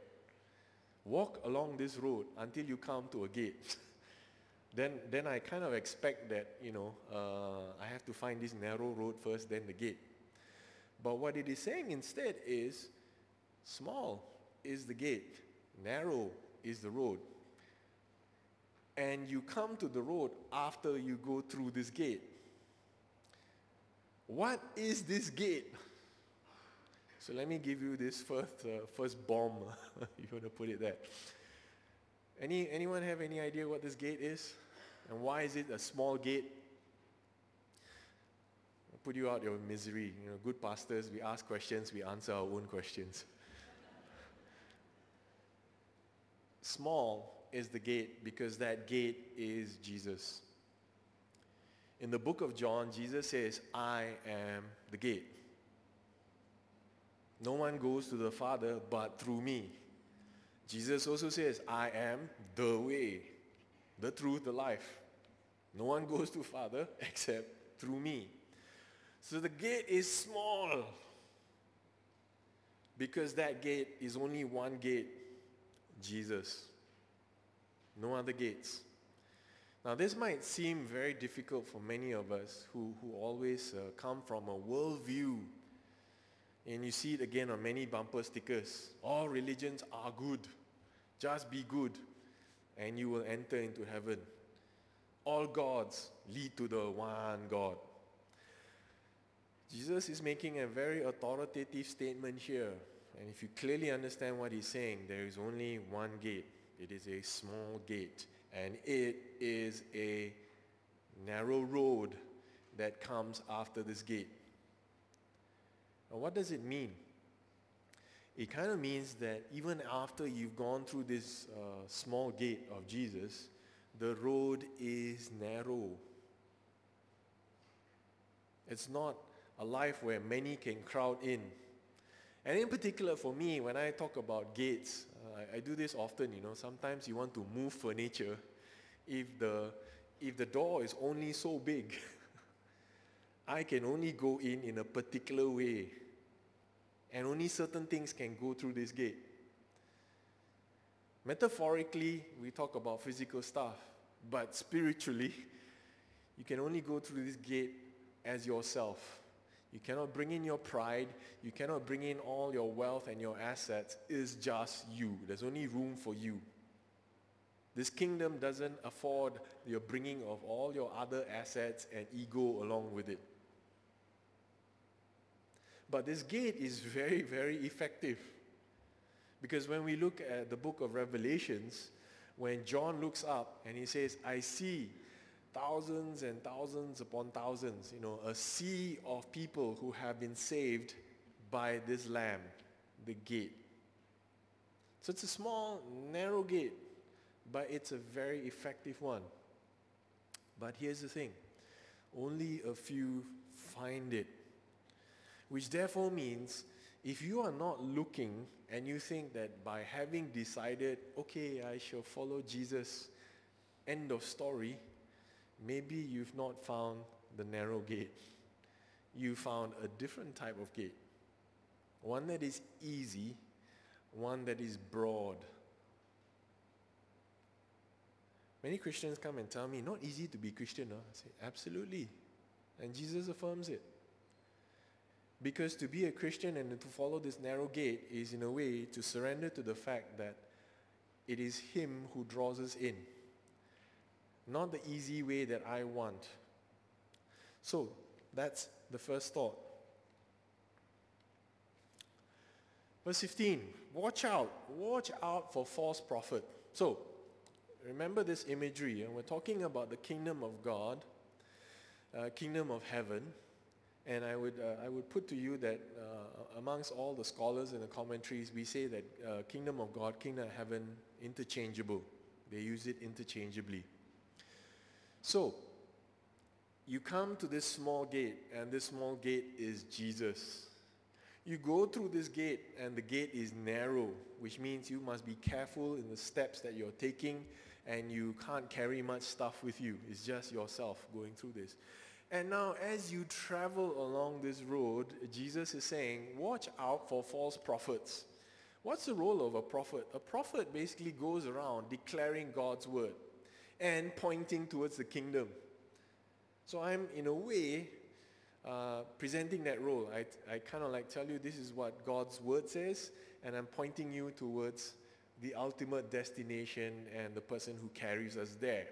Walk 1.04 1.40
along 1.44 1.76
this 1.76 1.96
road 1.96 2.26
until 2.38 2.64
you 2.64 2.76
come 2.76 3.04
to 3.12 3.24
a 3.24 3.28
gate. 3.28 3.76
then, 4.74 4.92
then 5.10 5.26
I 5.26 5.38
kind 5.38 5.64
of 5.64 5.72
expect 5.72 6.28
that, 6.30 6.56
you 6.62 6.72
know, 6.72 6.94
uh, 7.12 7.82
I 7.82 7.86
have 7.86 8.04
to 8.06 8.12
find 8.12 8.40
this 8.40 8.54
narrow 8.54 8.90
road 8.90 9.14
first, 9.22 9.48
then 9.48 9.62
the 9.66 9.72
gate. 9.72 10.00
But 11.02 11.18
what 11.18 11.36
it 11.36 11.48
is 11.48 11.60
saying 11.60 11.90
instead 11.90 12.36
is 12.46 12.88
small 13.64 14.22
is 14.64 14.84
the 14.84 14.94
gate, 14.94 15.36
narrow 15.82 16.30
is 16.64 16.80
the 16.80 16.90
road. 16.90 17.18
And 18.96 19.28
you 19.28 19.42
come 19.42 19.76
to 19.76 19.88
the 19.88 20.00
road 20.00 20.30
after 20.52 20.96
you 20.96 21.16
go 21.16 21.42
through 21.42 21.72
this 21.72 21.90
gate. 21.90 22.22
What 24.26 24.60
is 24.74 25.02
this 25.02 25.30
gate? 25.30 25.74
So 27.18 27.32
let 27.32 27.48
me 27.48 27.58
give 27.58 27.82
you 27.82 27.96
this 27.96 28.22
first, 28.22 28.64
uh, 28.64 28.86
first 28.94 29.26
bomb, 29.26 29.52
if 30.00 30.08
you 30.18 30.28
want 30.32 30.44
to 30.44 30.50
put 30.50 30.68
it 30.68 30.80
there. 30.80 30.96
Any, 32.40 32.68
anyone 32.70 33.02
have 33.02 33.20
any 33.20 33.40
idea 33.40 33.68
what 33.68 33.82
this 33.82 33.94
gate 33.94 34.20
is? 34.20 34.54
And 35.08 35.20
why 35.20 35.42
is 35.42 35.56
it 35.56 35.70
a 35.70 35.78
small 35.78 36.16
gate? 36.16 36.52
I'll 38.92 38.98
put 39.04 39.16
you 39.16 39.30
out 39.30 39.42
your 39.42 39.58
misery. 39.68 40.14
You 40.22 40.30
know, 40.30 40.36
good 40.42 40.60
pastors, 40.60 41.10
we 41.12 41.20
ask 41.22 41.46
questions, 41.46 41.92
we 41.92 42.02
answer 42.02 42.32
our 42.32 42.42
own 42.42 42.66
questions. 42.70 43.24
Small 46.62 47.35
is 47.56 47.68
the 47.68 47.78
gate 47.78 48.22
because 48.22 48.58
that 48.58 48.86
gate 48.86 49.28
is 49.36 49.76
Jesus. 49.76 50.42
In 52.00 52.10
the 52.10 52.18
book 52.18 52.42
of 52.42 52.54
John, 52.54 52.90
Jesus 52.92 53.30
says, 53.30 53.62
I 53.74 54.08
am 54.26 54.62
the 54.90 54.98
gate. 54.98 55.26
No 57.42 57.52
one 57.52 57.78
goes 57.78 58.08
to 58.08 58.16
the 58.16 58.30
Father 58.30 58.76
but 58.90 59.18
through 59.18 59.40
me. 59.40 59.70
Jesus 60.68 61.06
also 61.06 61.30
says, 61.30 61.62
I 61.66 61.90
am 61.90 62.28
the 62.54 62.78
way, 62.78 63.20
the 64.00 64.10
truth, 64.10 64.44
the 64.44 64.52
life. 64.52 64.98
No 65.72 65.84
one 65.84 66.04
goes 66.04 66.28
to 66.30 66.42
Father 66.42 66.86
except 67.00 67.78
through 67.78 68.00
me. 68.00 68.28
So 69.20 69.40
the 69.40 69.48
gate 69.48 69.86
is 69.88 70.12
small 70.12 70.84
because 72.98 73.32
that 73.34 73.62
gate 73.62 73.88
is 74.00 74.16
only 74.16 74.44
one 74.44 74.76
gate 74.76 75.08
Jesus. 76.02 76.66
No 78.00 78.14
other 78.14 78.32
gates. 78.32 78.80
Now, 79.84 79.94
this 79.94 80.16
might 80.16 80.44
seem 80.44 80.86
very 80.86 81.14
difficult 81.14 81.68
for 81.68 81.80
many 81.80 82.12
of 82.12 82.32
us 82.32 82.64
who, 82.72 82.92
who 83.00 83.12
always 83.12 83.72
uh, 83.74 83.90
come 83.96 84.20
from 84.26 84.48
a 84.48 84.56
worldview. 84.56 85.38
And 86.66 86.84
you 86.84 86.90
see 86.90 87.14
it 87.14 87.20
again 87.20 87.50
on 87.50 87.62
many 87.62 87.86
bumper 87.86 88.24
stickers. 88.24 88.90
All 89.02 89.28
religions 89.28 89.84
are 89.92 90.12
good. 90.16 90.40
Just 91.20 91.50
be 91.50 91.64
good, 91.68 91.92
and 92.76 92.98
you 92.98 93.08
will 93.08 93.24
enter 93.26 93.56
into 93.56 93.84
heaven. 93.84 94.18
All 95.24 95.46
gods 95.46 96.08
lead 96.34 96.56
to 96.56 96.68
the 96.68 96.90
one 96.90 97.46
God. 97.48 97.76
Jesus 99.72 100.08
is 100.08 100.22
making 100.22 100.58
a 100.58 100.66
very 100.66 101.04
authoritative 101.04 101.86
statement 101.86 102.38
here. 102.38 102.72
And 103.18 103.30
if 103.30 103.42
you 103.42 103.48
clearly 103.56 103.90
understand 103.90 104.38
what 104.38 104.52
he's 104.52 104.66
saying, 104.66 105.06
there 105.08 105.24
is 105.24 105.38
only 105.38 105.78
one 105.90 106.10
gate. 106.22 106.55
It 106.78 106.90
is 106.90 107.06
a 107.08 107.20
small 107.22 107.80
gate. 107.86 108.26
And 108.52 108.76
it 108.84 109.16
is 109.40 109.82
a 109.94 110.32
narrow 111.26 111.60
road 111.62 112.14
that 112.76 113.00
comes 113.00 113.42
after 113.50 113.82
this 113.82 114.02
gate. 114.02 114.30
Now, 116.10 116.18
what 116.18 116.34
does 116.34 116.52
it 116.52 116.64
mean? 116.64 116.92
It 118.36 118.50
kind 118.50 118.70
of 118.70 118.78
means 118.78 119.14
that 119.14 119.46
even 119.52 119.82
after 119.90 120.26
you've 120.26 120.56
gone 120.56 120.84
through 120.84 121.04
this 121.04 121.48
uh, 121.56 121.86
small 121.86 122.30
gate 122.30 122.68
of 122.70 122.86
Jesus, 122.86 123.48
the 123.98 124.14
road 124.16 124.64
is 124.78 125.30
narrow. 125.40 125.88
It's 128.68 128.88
not 128.88 129.16
a 129.58 129.64
life 129.64 130.02
where 130.02 130.20
many 130.20 130.56
can 130.56 130.76
crowd 130.84 131.22
in. 131.22 131.40
And 132.44 132.58
in 132.58 132.68
particular 132.68 133.16
for 133.16 133.32
me, 133.32 133.60
when 133.60 133.76
I 133.76 133.90
talk 133.90 134.16
about 134.16 134.54
gates, 134.54 135.06
I, 135.36 135.56
I, 135.56 135.60
do 135.60 135.74
this 135.74 135.94
often, 135.94 136.32
you 136.32 136.42
know, 136.42 136.54
sometimes 136.54 137.08
you 137.08 137.16
want 137.16 137.34
to 137.34 137.44
move 137.54 137.72
furniture 137.72 138.36
if 139.06 139.38
the, 139.38 139.72
if 140.20 140.36
the 140.36 140.46
door 140.46 140.84
is 140.84 140.94
only 141.00 141.32
so 141.32 141.58
big. 141.58 141.94
I 143.48 143.62
can 143.62 143.84
only 143.84 144.12
go 144.12 144.38
in 144.42 144.62
in 144.62 144.78
a 144.78 144.84
particular 144.84 145.48
way. 145.48 145.86
And 147.12 147.26
only 147.26 147.48
certain 147.48 147.86
things 147.86 148.12
can 148.12 148.36
go 148.40 148.52
through 148.54 148.72
this 148.72 148.92
gate. 148.92 149.18
Metaphorically, 151.24 152.24
we 152.40 152.50
talk 152.50 152.74
about 152.74 153.02
physical 153.02 153.42
stuff, 153.42 153.74
but 154.30 154.54
spiritually, 154.54 155.32
you 156.38 156.44
can 156.44 156.60
only 156.60 156.80
go 156.80 157.00
through 157.00 157.24
this 157.24 157.36
gate 157.36 157.74
as 158.24 158.46
yourself. 158.46 159.20
You 159.72 159.80
cannot 159.80 160.14
bring 160.14 160.32
in 160.32 160.44
your 160.44 160.58
pride. 160.58 161.08
You 161.42 161.50
cannot 161.50 161.86
bring 161.86 162.02
in 162.02 162.18
all 162.20 162.52
your 162.52 162.70
wealth 162.70 163.08
and 163.08 163.20
your 163.20 163.38
assets. 163.38 163.96
It's 164.08 164.34
just 164.34 164.84
you. 164.90 165.18
There's 165.26 165.42
only 165.42 165.66
room 165.66 165.96
for 165.96 166.14
you. 166.14 166.40
This 167.74 167.90
kingdom 167.90 168.38
doesn't 168.38 168.74
afford 168.84 169.34
your 169.66 169.80
bringing 169.80 170.22
of 170.22 170.42
all 170.44 170.72
your 170.74 170.90
other 170.96 171.24
assets 171.30 171.86
and 171.94 172.06
ego 172.14 172.62
along 172.62 172.92
with 172.92 173.10
it. 173.10 173.20
But 175.90 176.06
this 176.06 176.22
gate 176.22 176.56
is 176.56 176.80
very, 176.80 177.22
very 177.22 177.56
effective. 177.58 178.18
Because 179.42 179.68
when 179.68 179.84
we 179.84 179.96
look 179.96 180.20
at 180.20 180.48
the 180.48 180.56
book 180.56 180.80
of 180.80 180.94
Revelations, 180.94 181.90
when 182.36 182.64
John 182.64 183.00
looks 183.00 183.24
up 183.24 183.60
and 183.66 183.76
he 183.76 183.86
says, 183.86 184.16
I 184.24 184.40
see 184.40 184.88
thousands 185.56 186.22
and 186.22 186.42
thousands 186.44 187.00
upon 187.00 187.30
thousands, 187.30 187.92
you 187.94 188.00
know, 188.00 188.18
a 188.26 188.34
sea 188.34 188.98
of 189.06 189.30
people 189.32 189.76
who 189.80 189.90
have 189.92 190.20
been 190.20 190.36
saved 190.36 190.94
by 191.50 191.80
this 191.86 192.08
lamb, 192.08 192.40
the 193.06 193.14
gate. 193.24 193.56
So 195.00 195.12
it's 195.12 195.22
a 195.22 195.28
small, 195.28 195.80
narrow 196.12 196.42
gate, 196.42 196.74
but 197.50 197.68
it's 197.70 197.92
a 197.92 197.96
very 197.96 198.40
effective 198.40 199.00
one. 199.00 199.22
But 200.60 200.74
here's 200.78 201.00
the 201.00 201.08
thing 201.08 201.30
only 202.18 202.60
a 202.68 202.74
few 202.74 203.24
find 203.54 204.12
it. 204.12 204.26
Which 205.48 205.70
therefore 205.70 206.10
means 206.10 206.64
if 207.04 207.22
you 207.22 207.40
are 207.40 207.52
not 207.52 207.82
looking 207.82 208.46
and 208.70 208.86
you 208.86 208.98
think 208.98 209.32
that 209.34 209.64
by 209.64 209.82
having 209.82 210.26
decided, 210.28 210.98
okay, 211.16 211.62
I 211.62 211.78
shall 211.78 212.02
follow 212.02 212.42
Jesus, 212.46 213.08
end 213.86 214.10
of 214.10 214.24
story, 214.24 214.76
maybe 215.64 215.96
you've 215.96 216.34
not 216.36 216.64
found 216.64 216.98
the 217.36 217.44
narrow 217.44 217.80
gate. 217.80 218.22
You 219.14 219.36
found 219.36 219.72
a 219.82 219.88
different 219.88 220.34
type 220.34 220.60
of 220.60 220.72
gate. 220.72 220.96
One 222.02 222.26
that 222.28 222.42
is 222.42 222.60
easy, 222.82 223.34
one 224.12 224.44
that 224.44 224.60
is 224.60 224.76
broad. 224.76 225.36
Many 228.62 228.78
Christians 228.78 229.18
come 229.18 229.38
and 229.38 229.48
tell 229.48 229.68
me, 229.68 229.80
not 229.80 229.98
easy 230.02 230.26
to 230.28 230.38
be 230.38 230.50
Christian. 230.50 230.88
Huh? 230.90 230.96
I 230.96 231.14
say, 231.14 231.46
absolutely. 231.46 232.08
And 232.82 232.94
Jesus 232.94 233.28
affirms 233.28 233.68
it. 233.68 233.82
Because 235.42 235.76
to 235.76 235.88
be 235.88 236.06
a 236.06 236.12
Christian 236.12 236.56
and 236.56 236.80
to 236.80 236.86
follow 236.88 237.18
this 237.18 237.38
narrow 237.38 237.66
gate 237.68 238.04
is, 238.10 238.32
in 238.32 238.42
a 238.42 238.50
way, 238.50 238.86
to 238.86 239.02
surrender 239.02 239.50
to 239.50 239.62
the 239.62 239.74
fact 239.74 240.18
that 240.18 240.36
it 241.28 241.38
is 241.38 241.58
Him 241.58 242.06
who 242.14 242.24
draws 242.24 242.58
us 242.58 242.74
in, 242.76 242.94
not 244.46 244.72
the 244.72 244.80
easy 244.88 245.22
way 245.22 245.44
that 245.44 245.62
I 245.68 245.84
want. 245.84 246.28
So, 247.62 247.88
that's 248.32 248.68
the 248.90 248.98
first 248.98 249.34
thought. 249.34 249.56
Verse 253.04 253.20
15 253.20 253.60
Watch 253.92 254.24
out, 254.24 254.50
watch 254.68 255.10
out 255.22 255.52
for 255.52 255.64
false 255.64 256.00
prophet. 256.00 256.44
So, 256.72 256.98
remember 257.86 258.22
this 258.22 258.44
imagery, 258.48 259.02
and 259.02 259.14
we're 259.14 259.22
talking 259.22 259.64
about 259.64 259.90
the 259.90 259.96
kingdom 259.96 260.42
of 260.42 260.62
God, 260.62 261.04
uh, 262.16 262.28
kingdom 262.34 262.70
of 262.70 262.82
heaven 262.84 263.22
and 264.06 264.24
I 264.24 264.36
would, 264.36 264.54
uh, 264.60 264.84
I 264.84 264.88
would 264.88 265.10
put 265.10 265.26
to 265.28 265.34
you 265.34 265.56
that 265.58 265.80
uh, 265.98 266.58
amongst 266.58 266.92
all 266.92 267.14
the 267.14 267.24
scholars 267.24 267.72
in 267.72 267.80
the 267.80 267.88
commentaries, 267.88 268.52
we 268.54 268.64
say 268.64 268.86
that 268.86 269.04
uh, 269.26 269.42
kingdom 269.48 269.80
of 269.80 269.92
God, 269.92 270.20
kingdom 270.20 270.44
of 270.46 270.52
heaven, 270.52 270.86
interchangeable. 271.20 272.02
They 272.50 272.60
use 272.60 272.86
it 272.86 272.96
interchangeably. 273.02 273.84
So, 275.26 275.56
you 276.86 277.00
come 277.00 277.34
to 277.38 277.48
this 277.48 277.64
small 277.64 278.04
gate, 278.04 278.36
and 278.56 278.70
this 278.70 278.84
small 278.84 279.16
gate 279.16 279.46
is 279.58 279.82
Jesus. 279.82 280.68
You 281.44 281.56
go 281.56 281.86
through 281.86 282.10
this 282.14 282.28
gate, 282.28 282.60
and 282.80 282.94
the 282.94 283.02
gate 283.02 283.30
is 283.34 283.52
narrow, 283.52 284.10
which 284.38 284.60
means 284.60 284.88
you 284.88 285.00
must 285.00 285.26
be 285.26 285.34
careful 285.34 285.96
in 285.96 286.08
the 286.08 286.16
steps 286.16 286.60
that 286.60 286.74
you're 286.74 286.92
taking, 286.92 287.44
and 287.88 288.08
you 288.08 288.36
can't 288.46 288.70
carry 288.70 289.02
much 289.02 289.22
stuff 289.22 289.64
with 289.64 289.80
you. 289.80 289.98
It's 290.08 290.24
just 290.24 290.52
yourself 290.52 291.04
going 291.12 291.32
through 291.34 291.54
this. 291.56 291.74
And 292.30 292.48
now, 292.48 292.76
as 292.80 293.10
you 293.12 293.24
travel 293.24 294.00
along 294.00 294.42
this 294.42 294.62
road, 294.62 295.06
Jesus 295.32 295.74
is 295.74 295.82
saying, 295.82 296.20
watch 296.38 296.68
out 296.78 297.08
for 297.08 297.24
false 297.24 297.56
prophets. 297.56 298.26
What's 298.84 299.06
the 299.06 299.14
role 299.14 299.44
of 299.44 299.56
a 299.56 299.62
prophet? 299.62 300.06
A 300.14 300.20
prophet 300.20 300.72
basically 300.72 301.10
goes 301.10 301.46
around 301.46 301.90
declaring 301.90 302.52
God's 302.54 302.86
word 302.86 303.14
and 303.80 304.14
pointing 304.16 304.66
towards 304.66 304.96
the 304.96 305.04
kingdom. 305.04 305.48
So 306.64 306.80
I'm, 306.80 307.06
in 307.14 307.26
a 307.26 307.34
way, 307.34 307.88
uh, 308.66 309.02
presenting 309.18 309.62
that 309.64 309.80
role. 309.80 310.08
I, 310.14 310.24
I 310.52 310.58
kind 310.58 310.82
of 310.82 310.90
like 310.90 311.08
tell 311.08 311.24
you 311.26 311.38
this 311.38 311.56
is 311.56 311.72
what 311.72 312.04
God's 312.04 312.40
word 312.40 312.68
says, 312.68 313.12
and 313.44 313.54
I'm 313.54 313.66
pointing 313.66 314.12
you 314.12 314.32
towards 314.32 314.94
the 315.42 315.54
ultimate 315.54 316.10
destination 316.10 317.06
and 317.16 317.34
the 317.34 317.40
person 317.40 317.76
who 317.80 317.88
carries 317.90 318.36
us 318.36 318.56
there. 318.60 318.86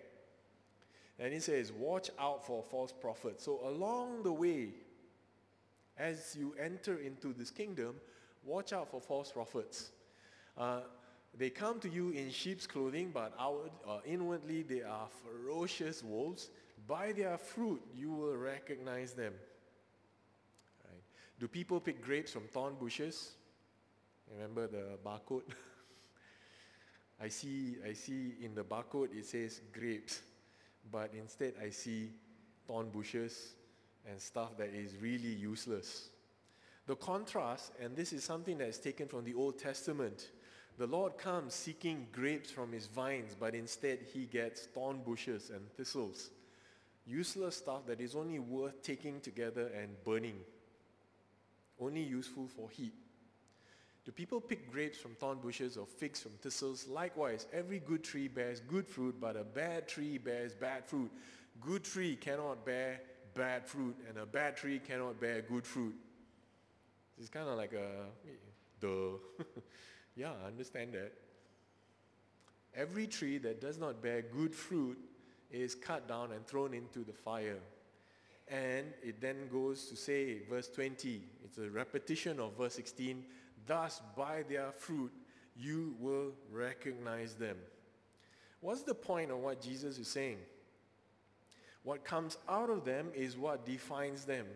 And 1.18 1.32
he 1.32 1.40
says, 1.40 1.72
watch 1.72 2.10
out 2.18 2.46
for 2.46 2.62
false 2.62 2.92
prophets. 2.92 3.44
So 3.44 3.60
along 3.64 4.24
the 4.24 4.32
way, 4.32 4.70
as 5.96 6.36
you 6.38 6.54
enter 6.60 6.98
into 6.98 7.32
this 7.32 7.50
kingdom, 7.50 7.96
watch 8.44 8.72
out 8.72 8.90
for 8.90 9.00
false 9.00 9.30
prophets. 9.30 9.90
Uh, 10.58 10.80
they 11.38 11.50
come 11.50 11.80
to 11.80 11.88
you 11.88 12.10
in 12.10 12.30
sheep's 12.30 12.66
clothing, 12.66 13.10
but 13.12 13.34
outward, 13.38 13.70
uh, 13.88 13.98
inwardly 14.06 14.62
they 14.62 14.82
are 14.82 15.08
ferocious 15.22 16.02
wolves. 16.02 16.50
By 16.86 17.12
their 17.12 17.38
fruit, 17.38 17.82
you 17.94 18.12
will 18.12 18.36
recognize 18.36 19.14
them. 19.14 19.32
Right? 20.84 21.02
Do 21.40 21.48
people 21.48 21.80
pick 21.80 22.02
grapes 22.02 22.32
from 22.32 22.42
thorn 22.42 22.74
bushes? 22.74 23.32
Remember 24.32 24.66
the 24.66 24.98
barcode? 25.04 25.42
I 27.20 27.28
see, 27.28 27.76
I 27.88 27.92
see 27.92 28.34
in 28.42 28.54
the 28.54 28.64
barcode 28.64 29.16
it 29.16 29.26
says 29.26 29.60
grapes 29.72 30.22
but 30.90 31.10
instead 31.18 31.54
I 31.62 31.70
see 31.70 32.10
thorn 32.66 32.90
bushes 32.90 33.54
and 34.08 34.20
stuff 34.20 34.56
that 34.58 34.74
is 34.74 34.96
really 35.00 35.32
useless. 35.32 36.08
The 36.86 36.96
contrast, 36.96 37.72
and 37.80 37.96
this 37.96 38.12
is 38.12 38.24
something 38.24 38.58
that 38.58 38.68
is 38.68 38.78
taken 38.78 39.08
from 39.08 39.24
the 39.24 39.34
Old 39.34 39.58
Testament, 39.58 40.30
the 40.76 40.86
Lord 40.86 41.16
comes 41.18 41.54
seeking 41.54 42.08
grapes 42.12 42.50
from 42.50 42.72
his 42.72 42.86
vines, 42.86 43.36
but 43.38 43.54
instead 43.54 44.00
he 44.12 44.26
gets 44.26 44.66
thorn 44.66 45.00
bushes 45.04 45.50
and 45.50 45.70
thistles. 45.76 46.30
Useless 47.06 47.56
stuff 47.56 47.86
that 47.86 48.00
is 48.00 48.16
only 48.16 48.38
worth 48.38 48.82
taking 48.82 49.20
together 49.20 49.70
and 49.80 50.02
burning. 50.04 50.38
Only 51.80 52.02
useful 52.02 52.48
for 52.48 52.70
heat. 52.70 52.94
Do 54.04 54.12
people 54.12 54.40
pick 54.40 54.70
grapes 54.70 54.98
from 54.98 55.14
thorn 55.14 55.38
bushes 55.38 55.76
or 55.76 55.86
figs 55.86 56.20
from 56.20 56.32
thistles? 56.32 56.86
Likewise, 56.88 57.46
every 57.52 57.78
good 57.78 58.02
tree 58.02 58.28
bears 58.28 58.60
good 58.60 58.86
fruit, 58.86 59.16
but 59.20 59.36
a 59.36 59.44
bad 59.44 59.88
tree 59.88 60.18
bears 60.18 60.54
bad 60.54 60.84
fruit. 60.84 61.10
Good 61.60 61.84
tree 61.84 62.16
cannot 62.16 62.66
bear 62.66 63.00
bad 63.34 63.66
fruit, 63.66 63.96
and 64.08 64.18
a 64.18 64.26
bad 64.26 64.56
tree 64.56 64.78
cannot 64.78 65.20
bear 65.20 65.40
good 65.40 65.66
fruit. 65.66 65.94
It's 67.18 67.28
kind 67.28 67.48
of 67.48 67.56
like 67.56 67.72
a, 67.72 68.06
duh. 68.80 69.44
yeah, 70.16 70.32
I 70.42 70.46
understand 70.46 70.92
that. 70.92 71.12
Every 72.74 73.06
tree 73.06 73.38
that 73.38 73.60
does 73.60 73.78
not 73.78 74.02
bear 74.02 74.22
good 74.22 74.54
fruit 74.54 74.98
is 75.50 75.74
cut 75.74 76.08
down 76.08 76.32
and 76.32 76.46
thrown 76.46 76.74
into 76.74 77.00
the 77.00 77.12
fire. 77.12 77.58
And 78.48 78.86
it 79.02 79.20
then 79.20 79.48
goes 79.50 79.86
to 79.86 79.96
say, 79.96 80.40
verse 80.50 80.68
20, 80.68 81.22
it's 81.44 81.58
a 81.58 81.70
repetition 81.70 82.40
of 82.40 82.56
verse 82.56 82.74
16, 82.74 83.24
Thus, 83.66 84.02
by 84.16 84.44
their 84.48 84.72
fruit, 84.72 85.12
you 85.56 85.94
will 85.98 86.32
recognize 86.52 87.34
them. 87.34 87.56
What's 88.60 88.82
the 88.82 88.94
point 88.94 89.30
of 89.30 89.38
what 89.38 89.62
Jesus 89.62 89.98
is 89.98 90.08
saying? 90.08 90.38
What 91.82 92.04
comes 92.04 92.38
out 92.48 92.70
of 92.70 92.84
them 92.84 93.08
is 93.14 93.36
what 93.36 93.64
defines 93.64 94.24
them, 94.24 94.46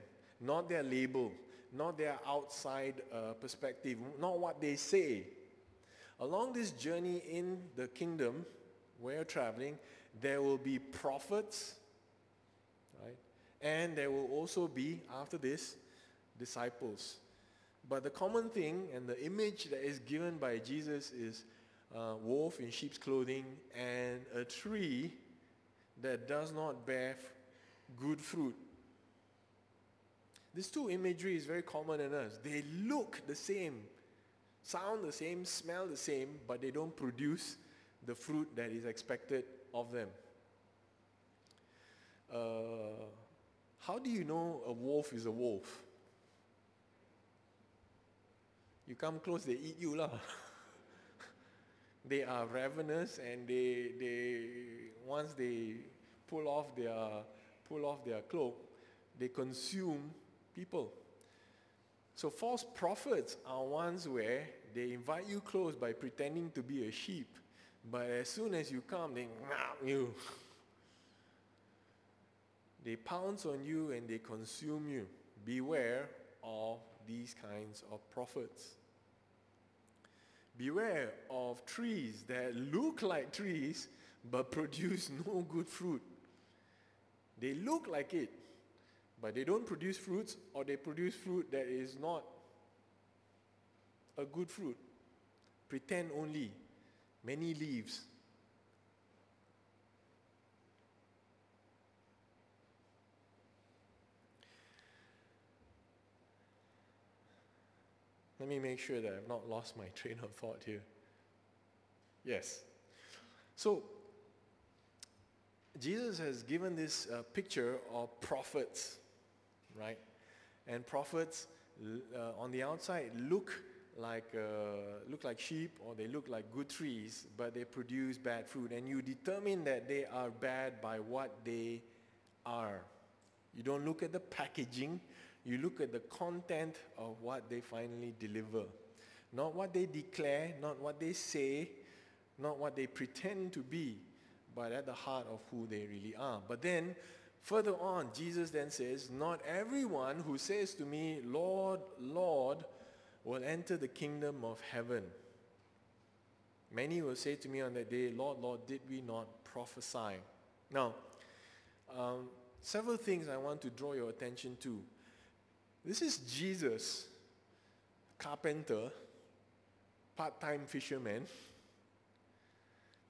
not 0.40 0.68
their 0.68 0.82
label, 0.82 1.30
not 1.72 1.98
their 1.98 2.18
outside 2.26 3.02
uh, 3.12 3.34
perspective, 3.34 3.98
not 4.20 4.38
what 4.38 4.60
they 4.60 4.76
say. 4.76 5.24
Along 6.20 6.52
this 6.52 6.72
journey 6.72 7.22
in 7.30 7.58
the 7.76 7.86
kingdom 7.86 8.44
where 9.00 9.16
you're 9.16 9.24
traveling, 9.24 9.78
there 10.20 10.42
will 10.42 10.58
be 10.58 10.78
prophets, 10.78 11.74
right? 13.02 13.16
And 13.60 13.94
there 13.96 14.10
will 14.10 14.26
also 14.26 14.66
be, 14.66 15.00
after 15.20 15.38
this, 15.38 15.76
disciples. 16.38 17.16
But 17.88 18.02
the 18.02 18.10
common 18.10 18.50
thing 18.50 18.88
and 18.94 19.06
the 19.06 19.24
image 19.24 19.66
that 19.66 19.84
is 19.84 20.00
given 20.00 20.38
by 20.38 20.58
Jesus 20.58 21.12
is 21.12 21.44
a 21.94 22.16
wolf 22.16 22.60
in 22.60 22.70
sheep's 22.70 22.98
clothing 22.98 23.44
and 23.74 24.20
a 24.34 24.44
tree 24.44 25.12
that 26.02 26.28
does 26.28 26.52
not 26.52 26.86
bear 26.86 27.16
good 27.96 28.20
fruit. 28.20 28.54
This 30.54 30.70
two 30.70 30.90
imagery 30.90 31.36
is 31.36 31.46
very 31.46 31.62
common 31.62 32.00
in 32.00 32.12
us. 32.12 32.38
They 32.42 32.64
look 32.82 33.20
the 33.26 33.34
same, 33.34 33.80
sound 34.68 35.02
the 35.02 35.12
same, 35.12 35.46
smell 35.46 35.86
the 35.86 35.96
same, 35.96 36.28
but 36.46 36.60
they 36.60 36.70
don't 36.70 36.94
produce 36.94 37.56
the 38.06 38.14
fruit 38.14 38.48
that 38.54 38.70
is 38.70 38.84
expected 38.84 39.44
of 39.72 39.90
them. 39.92 40.08
Uh, 42.30 43.06
how 43.78 43.98
do 43.98 44.10
you 44.10 44.24
know 44.24 44.60
a 44.66 44.72
wolf 44.72 45.14
is 45.14 45.24
a 45.24 45.30
wolf? 45.30 45.82
You 48.86 48.94
come 48.94 49.20
close, 49.20 49.44
they 49.44 49.54
eat 49.54 49.76
you 49.78 49.96
lah. 49.96 50.10
they 52.04 52.22
are 52.24 52.44
ravenous 52.46 53.18
and 53.18 53.48
they, 53.48 53.92
they 53.98 54.44
once 55.06 55.32
they 55.32 55.76
pull 56.26 56.46
off 56.46 56.76
their 56.76 57.24
pull 57.66 57.86
off 57.86 58.04
their 58.04 58.20
cloak, 58.20 58.66
they 59.18 59.28
consume 59.28 60.10
people. 60.54 60.92
So 62.14 62.28
false 62.30 62.66
prophets 62.74 63.36
are 63.46 63.64
ones 63.64 64.08
where 64.08 64.48
they 64.74 64.92
invite 64.92 65.28
you 65.28 65.40
close 65.40 65.74
by 65.76 65.92
pretending 65.92 66.50
to 66.54 66.62
be 66.62 66.86
a 66.86 66.90
sheep. 66.90 67.28
But 67.90 68.06
as 68.10 68.28
soon 68.28 68.54
as 68.54 68.70
you 68.70 68.82
come, 68.82 69.14
they 69.14 69.26
you. 69.84 70.14
They 72.84 72.96
pounce 72.96 73.44
on 73.44 73.64
you 73.66 73.90
and 73.90 74.08
they 74.08 74.18
consume 74.18 74.88
you. 74.88 75.06
Beware 75.44 76.08
of 76.42 76.78
these 77.06 77.34
kinds 77.34 77.82
of 77.92 78.08
prophets. 78.10 78.76
Beware 80.56 81.12
of 81.30 81.64
trees 81.66 82.24
that 82.28 82.54
look 82.54 83.02
like 83.02 83.32
trees 83.32 83.88
but 84.30 84.50
produce 84.58 85.10
no 85.26 85.44
good 85.48 85.68
fruit. 85.68 86.02
They 87.40 87.54
look 87.54 87.86
like 87.88 88.14
it, 88.14 88.30
but 89.20 89.34
they 89.34 89.44
don't 89.44 89.66
produce 89.66 89.96
fruits 89.96 90.36
or 90.54 90.64
they 90.64 90.76
produce 90.76 91.14
fruit 91.14 91.50
that 91.52 91.66
is 91.66 91.96
not 92.00 92.24
a 94.18 94.24
good 94.24 94.50
fruit. 94.50 94.76
Pretend 95.68 96.10
only. 96.18 96.50
Many 97.24 97.54
leaves. 97.54 98.02
Let 108.40 108.48
me 108.48 108.58
make 108.58 108.78
sure 108.78 109.00
that 109.00 109.12
I've 109.12 109.28
not 109.28 109.48
lost 109.48 109.76
my 109.76 109.86
train 109.96 110.16
of 110.22 110.30
thought 110.32 110.62
here. 110.64 110.82
Yes. 112.24 112.60
So, 113.56 113.82
Jesus 115.80 116.18
has 116.18 116.42
given 116.42 116.76
this 116.76 117.08
uh, 117.10 117.22
picture 117.34 117.78
of 117.92 118.20
prophets, 118.20 118.98
right? 119.78 119.98
And 120.66 120.86
prophets 120.86 121.46
uh, 122.16 122.40
on 122.40 122.50
the 122.50 122.62
outside 122.62 123.10
look 123.16 123.52
like, 123.98 124.34
uh, 124.34 125.04
look 125.10 125.24
like 125.24 125.40
sheep 125.40 125.78
or 125.84 125.94
they 125.94 126.06
look 126.06 126.28
like 126.28 126.52
good 126.52 126.68
trees, 126.68 127.26
but 127.36 127.54
they 127.54 127.64
produce 127.64 128.18
bad 128.18 128.46
fruit. 128.46 128.72
And 128.72 128.88
you 128.88 129.02
determine 129.02 129.64
that 129.64 129.88
they 129.88 130.04
are 130.06 130.30
bad 130.30 130.80
by 130.80 131.00
what 131.00 131.34
they 131.44 131.82
are. 132.46 132.80
You 133.54 133.62
don't 133.62 133.84
look 133.84 134.02
at 134.02 134.12
the 134.12 134.20
packaging, 134.20 135.00
you 135.44 135.58
look 135.58 135.80
at 135.80 135.92
the 135.92 136.00
content 136.00 136.76
of 136.96 137.16
what 137.20 137.48
they 137.48 137.60
finally 137.60 138.14
deliver. 138.18 138.64
Not 139.32 139.54
what 139.54 139.72
they 139.72 139.86
declare, 139.86 140.54
not 140.60 140.80
what 140.80 141.00
they 141.00 141.12
say, 141.12 141.70
not 142.38 142.58
what 142.58 142.76
they 142.76 142.86
pretend 142.86 143.52
to 143.54 143.60
be, 143.60 143.98
but 144.54 144.72
at 144.72 144.86
the 144.86 144.92
heart 144.92 145.26
of 145.30 145.40
who 145.50 145.66
they 145.66 145.86
really 145.86 146.14
are. 146.18 146.40
But 146.46 146.62
then, 146.62 146.94
further 147.42 147.74
on, 147.76 148.08
Jesus 148.14 148.50
then 148.50 148.70
says, 148.70 149.10
Not 149.10 149.40
everyone 149.46 150.22
who 150.26 150.38
says 150.38 150.74
to 150.74 150.84
me, 150.84 151.20
Lord, 151.24 151.80
Lord, 152.00 152.64
will 153.28 153.44
enter 153.44 153.76
the 153.76 153.86
kingdom 153.86 154.42
of 154.42 154.58
heaven. 154.72 155.04
Many 156.74 157.02
will 157.02 157.14
say 157.14 157.34
to 157.34 157.48
me 157.48 157.60
on 157.60 157.74
that 157.74 157.90
day, 157.90 158.10
Lord, 158.10 158.38
Lord, 158.40 158.66
did 158.66 158.80
we 158.88 159.02
not 159.02 159.44
prophesy? 159.44 160.16
Now, 160.72 160.94
um, 161.96 162.30
several 162.62 162.96
things 162.96 163.28
I 163.28 163.36
want 163.36 163.60
to 163.62 163.70
draw 163.70 163.92
your 163.92 164.08
attention 164.08 164.56
to. 164.62 164.80
This 165.84 166.00
is 166.00 166.18
Jesus, 166.18 167.06
carpenter, 168.16 168.90
part 170.16 170.40
time 170.40 170.62
fisherman, 170.66 171.26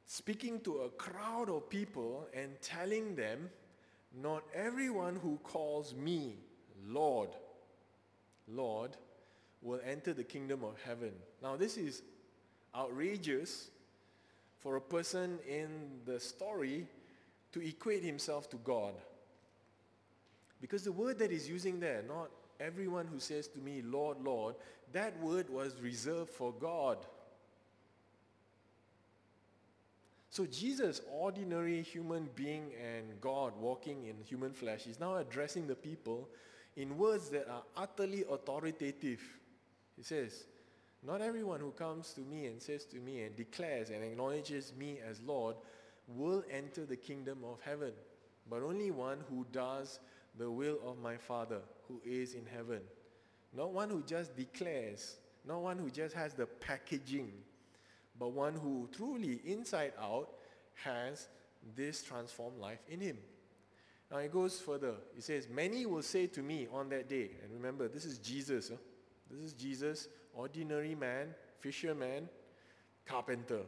speaking 0.04 0.58
to 0.62 0.78
a 0.78 0.88
crowd 0.90 1.48
of 1.48 1.70
people 1.70 2.26
and 2.34 2.60
telling 2.60 3.14
them, 3.14 3.50
Not 4.20 4.42
everyone 4.52 5.14
who 5.14 5.38
calls 5.44 5.94
me 5.94 6.38
Lord, 6.88 7.30
Lord, 8.48 8.96
will 9.62 9.80
enter 9.84 10.12
the 10.12 10.24
kingdom 10.24 10.62
of 10.64 10.74
heaven. 10.84 11.12
Now, 11.42 11.56
this 11.56 11.76
is 11.76 12.02
outrageous 12.74 13.70
for 14.58 14.76
a 14.76 14.80
person 14.80 15.38
in 15.48 16.00
the 16.04 16.20
story 16.20 16.86
to 17.52 17.66
equate 17.66 18.02
himself 18.02 18.48
to 18.50 18.56
God. 18.58 18.94
Because 20.60 20.82
the 20.82 20.92
word 20.92 21.18
that 21.18 21.30
he's 21.30 21.48
using 21.48 21.80
there, 21.80 22.02
not 22.06 22.30
everyone 22.60 23.06
who 23.06 23.20
says 23.20 23.48
to 23.48 23.58
me, 23.60 23.82
Lord, 23.82 24.18
Lord, 24.22 24.56
that 24.92 25.18
word 25.20 25.48
was 25.48 25.80
reserved 25.80 26.30
for 26.30 26.52
God. 26.52 26.98
So 30.30 30.46
Jesus, 30.46 31.00
ordinary 31.10 31.82
human 31.82 32.28
being 32.34 32.70
and 32.84 33.20
God 33.20 33.54
walking 33.58 34.06
in 34.06 34.16
human 34.24 34.52
flesh, 34.52 34.86
is 34.86 35.00
now 35.00 35.16
addressing 35.16 35.66
the 35.66 35.74
people 35.74 36.28
in 36.76 36.96
words 36.96 37.28
that 37.30 37.48
are 37.48 37.62
utterly 37.76 38.24
authoritative. 38.30 39.20
He 39.98 40.04
says, 40.04 40.44
Not 41.04 41.20
everyone 41.20 41.58
who 41.58 41.72
comes 41.72 42.12
to 42.14 42.20
me 42.20 42.46
and 42.46 42.62
says 42.62 42.84
to 42.86 42.96
me 42.98 43.22
and 43.22 43.36
declares 43.36 43.90
and 43.90 44.04
acknowledges 44.04 44.72
me 44.78 45.00
as 45.06 45.20
Lord 45.20 45.56
will 46.06 46.44
enter 46.50 46.86
the 46.86 46.96
kingdom 46.96 47.38
of 47.44 47.60
heaven, 47.60 47.92
but 48.48 48.62
only 48.62 48.92
one 48.92 49.18
who 49.28 49.44
does 49.52 49.98
the 50.38 50.48
will 50.48 50.78
of 50.86 51.02
my 51.02 51.16
Father 51.16 51.60
who 51.88 52.00
is 52.06 52.34
in 52.34 52.46
heaven. 52.46 52.80
Not 53.54 53.72
one 53.72 53.90
who 53.90 54.02
just 54.06 54.36
declares, 54.36 55.16
not 55.44 55.62
one 55.62 55.78
who 55.78 55.90
just 55.90 56.14
has 56.14 56.32
the 56.32 56.46
packaging, 56.46 57.32
but 58.18 58.32
one 58.32 58.54
who 58.54 58.88
truly, 58.94 59.40
inside 59.44 59.92
out, 60.00 60.30
has 60.74 61.28
this 61.74 62.04
transformed 62.04 62.58
life 62.58 62.80
in 62.88 63.00
him. 63.00 63.18
Now 64.12 64.18
it 64.18 64.32
goes 64.32 64.60
further. 64.60 64.94
He 65.14 65.20
says, 65.20 65.48
Many 65.48 65.86
will 65.86 66.02
say 66.02 66.28
to 66.28 66.40
me 66.40 66.68
on 66.72 66.88
that 66.90 67.08
day, 67.08 67.30
and 67.42 67.52
remember, 67.52 67.88
this 67.88 68.04
is 68.04 68.18
Jesus. 68.18 68.68
Huh? 68.68 68.76
This 69.30 69.40
is 69.40 69.52
Jesus, 69.52 70.08
ordinary 70.34 70.94
man, 70.94 71.34
fisherman, 71.60 72.28
carpenter. 73.06 73.62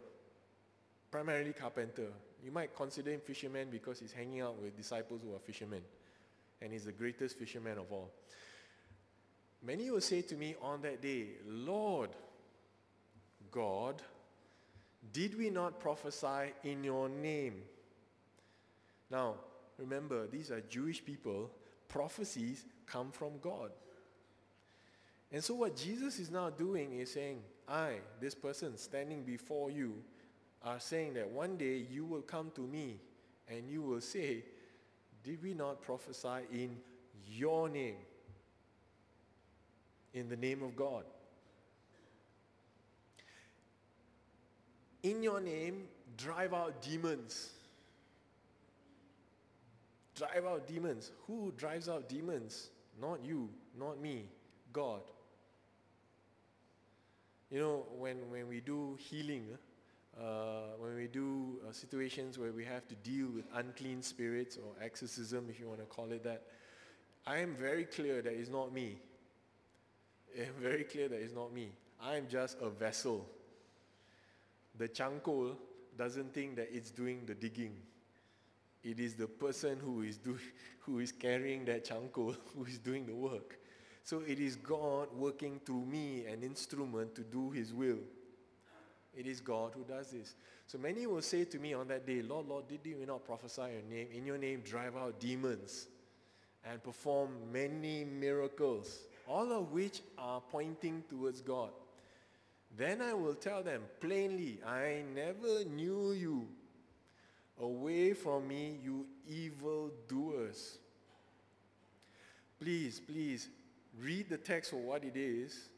Primarily 1.11 1.53
carpenter. 1.53 2.09
You 2.42 2.53
might 2.53 2.75
consider 2.75 3.11
him 3.11 3.20
fisherman 3.20 3.68
because 3.70 3.99
he's 3.99 4.12
hanging 4.12 4.40
out 4.40 4.61
with 4.61 4.77
disciples 4.77 5.23
who 5.23 5.35
are 5.35 5.38
fishermen. 5.38 5.83
And 6.62 6.73
he's 6.73 6.85
the 6.85 6.92
greatest 6.92 7.38
fisherman 7.38 7.79
of 7.79 7.90
all. 7.92 8.11
Many 9.62 9.90
will 9.90 10.01
say 10.01 10.23
to 10.23 10.37
me 10.37 10.55
on 10.62 10.81
that 10.83 11.03
day, 11.03 11.27
Lord, 11.46 12.11
God, 13.51 14.01
did 15.12 15.37
we 15.37 15.51
not 15.51 15.81
prophesy 15.81 16.53
in 16.64 16.85
your 16.85 17.09
name? 17.09 17.62
Now, 19.11 19.35
remember, 19.77 20.27
these 20.27 20.51
are 20.51 20.61
Jewish 20.61 21.05
people. 21.05 21.51
Prophecies 21.88 22.64
come 22.87 23.11
from 23.11 23.38
God. 23.42 23.70
And 25.33 25.43
so, 25.43 25.55
what 25.55 25.77
Jesus 25.77 26.19
is 26.19 26.31
now 26.31 26.51
doing 26.51 26.93
is 26.93 27.12
saying, 27.12 27.43
I, 27.69 27.95
this 28.21 28.35
person 28.35 28.77
standing 28.77 29.23
before 29.23 29.71
you, 29.71 30.03
are 30.62 30.81
saying 30.81 31.14
that 31.14 31.31
one 31.31 31.57
day 31.57 31.87
you 31.90 32.05
will 32.05 32.23
come 32.23 32.51
to 32.55 32.61
me 32.61 33.01
and 33.49 33.69
you 33.71 33.83
will 33.83 34.01
say, 34.01 34.45
Did 35.23 35.43
we 35.43 35.55
not 35.55 35.83
prophesy 35.83 36.45
in 36.53 36.77
your 37.27 37.69
name? 37.69 37.97
In 40.12 40.29
the 40.29 40.37
name 40.37 40.62
of 40.62 40.77
God. 40.77 41.05
In 45.03 45.23
your 45.23 45.40
name, 45.40 45.85
drive 46.16 46.53
out 46.53 46.83
demons. 46.83 47.51
Drive 50.14 50.45
out 50.45 50.66
demons. 50.66 51.12
Who 51.27 51.55
drives 51.57 51.88
out 51.88 52.09
demons? 52.09 52.69
Not 53.01 53.25
you, 53.25 53.49
not 53.79 53.99
me, 53.99 54.27
God. 54.73 55.01
You 57.50 57.58
know, 57.58 57.86
when, 57.98 58.30
when 58.30 58.48
we 58.48 58.60
do 58.60 58.96
healing, 58.98 59.48
uh, 60.16 60.76
when 60.78 60.94
we 60.94 61.08
do 61.08 61.58
uh, 61.68 61.72
situations 61.72 62.38
where 62.38 62.52
we 62.52 62.64
have 62.64 62.86
to 62.88 62.94
deal 62.94 63.28
with 63.28 63.44
unclean 63.54 64.02
spirits 64.02 64.56
or 64.56 64.72
exorcism, 64.82 65.46
if 65.50 65.58
you 65.58 65.66
want 65.66 65.80
to 65.80 65.86
call 65.86 66.12
it 66.12 66.22
that, 66.24 66.44
I 67.26 67.38
am 67.38 67.54
very 67.56 67.84
clear 67.84 68.22
that 68.22 68.32
it's 68.32 68.50
not 68.50 68.72
me. 68.72 68.98
I'm 70.40 70.62
very 70.62 70.84
clear 70.84 71.08
that 71.08 71.20
it's 71.20 71.34
not 71.34 71.52
me. 71.52 71.72
I 72.00 72.16
am 72.16 72.28
just 72.28 72.56
a 72.60 72.70
vessel. 72.70 73.28
The 74.78 74.88
chankol 74.88 75.56
doesn't 75.98 76.32
think 76.32 76.56
that 76.56 76.68
it's 76.72 76.90
doing 76.90 77.26
the 77.26 77.34
digging. 77.34 77.74
It 78.82 78.98
is 78.98 79.14
the 79.14 79.26
person 79.26 79.78
who 79.78 80.02
is, 80.02 80.16
do, 80.18 80.38
who 80.80 81.00
is 81.00 81.12
carrying 81.12 81.64
that 81.66 81.84
chanko 81.84 82.36
who 82.54 82.64
is 82.64 82.78
doing 82.78 83.06
the 83.06 83.14
work. 83.14 83.60
So 84.11 84.23
it 84.27 84.40
is 84.40 84.57
God 84.57 85.07
working 85.16 85.61
through 85.64 85.85
me, 85.85 86.25
an 86.27 86.42
instrument 86.42 87.14
to 87.14 87.20
do 87.20 87.53
his 87.53 87.73
will. 87.73 88.01
It 89.16 89.25
is 89.25 89.40
God 89.40 89.70
who 89.73 89.85
does 89.85 90.11
this. 90.11 90.35
So 90.66 90.79
many 90.79 91.07
will 91.07 91.23
say 91.23 91.44
to 91.44 91.61
me 91.61 91.75
on 91.75 91.87
that 91.87 92.09
day, 92.09 92.20
Lord, 92.20 92.49
Lord, 92.49 92.66
did 92.66 92.81
you 92.83 93.07
not 93.07 93.25
prophesy 93.25 93.61
your 93.61 93.83
name? 93.88 94.09
In 94.12 94.27
your 94.27 94.37
name, 94.37 94.62
drive 94.64 94.96
out 94.96 95.20
demons 95.20 95.87
and 96.68 96.83
perform 96.83 97.29
many 97.53 98.03
miracles, 98.03 98.99
all 99.29 99.53
of 99.53 99.70
which 99.70 100.01
are 100.18 100.40
pointing 100.40 101.05
towards 101.09 101.40
God. 101.40 101.70
Then 102.77 103.01
I 103.03 103.14
will 103.14 103.37
tell 103.37 103.62
them 103.62 103.83
plainly, 104.01 104.59
I 104.66 105.05
never 105.14 105.64
knew 105.64 106.11
you. 106.14 106.49
Away 107.61 108.14
from 108.14 108.49
me, 108.49 108.81
you 108.83 109.07
evil 109.29 109.92
doers. 110.09 110.79
Please, 112.59 112.99
please, 112.99 113.49
read 113.98 114.29
the 114.29 114.37
text 114.37 114.70
for 114.70 114.76
what 114.76 115.05
it 115.05 115.16
is 115.16 115.68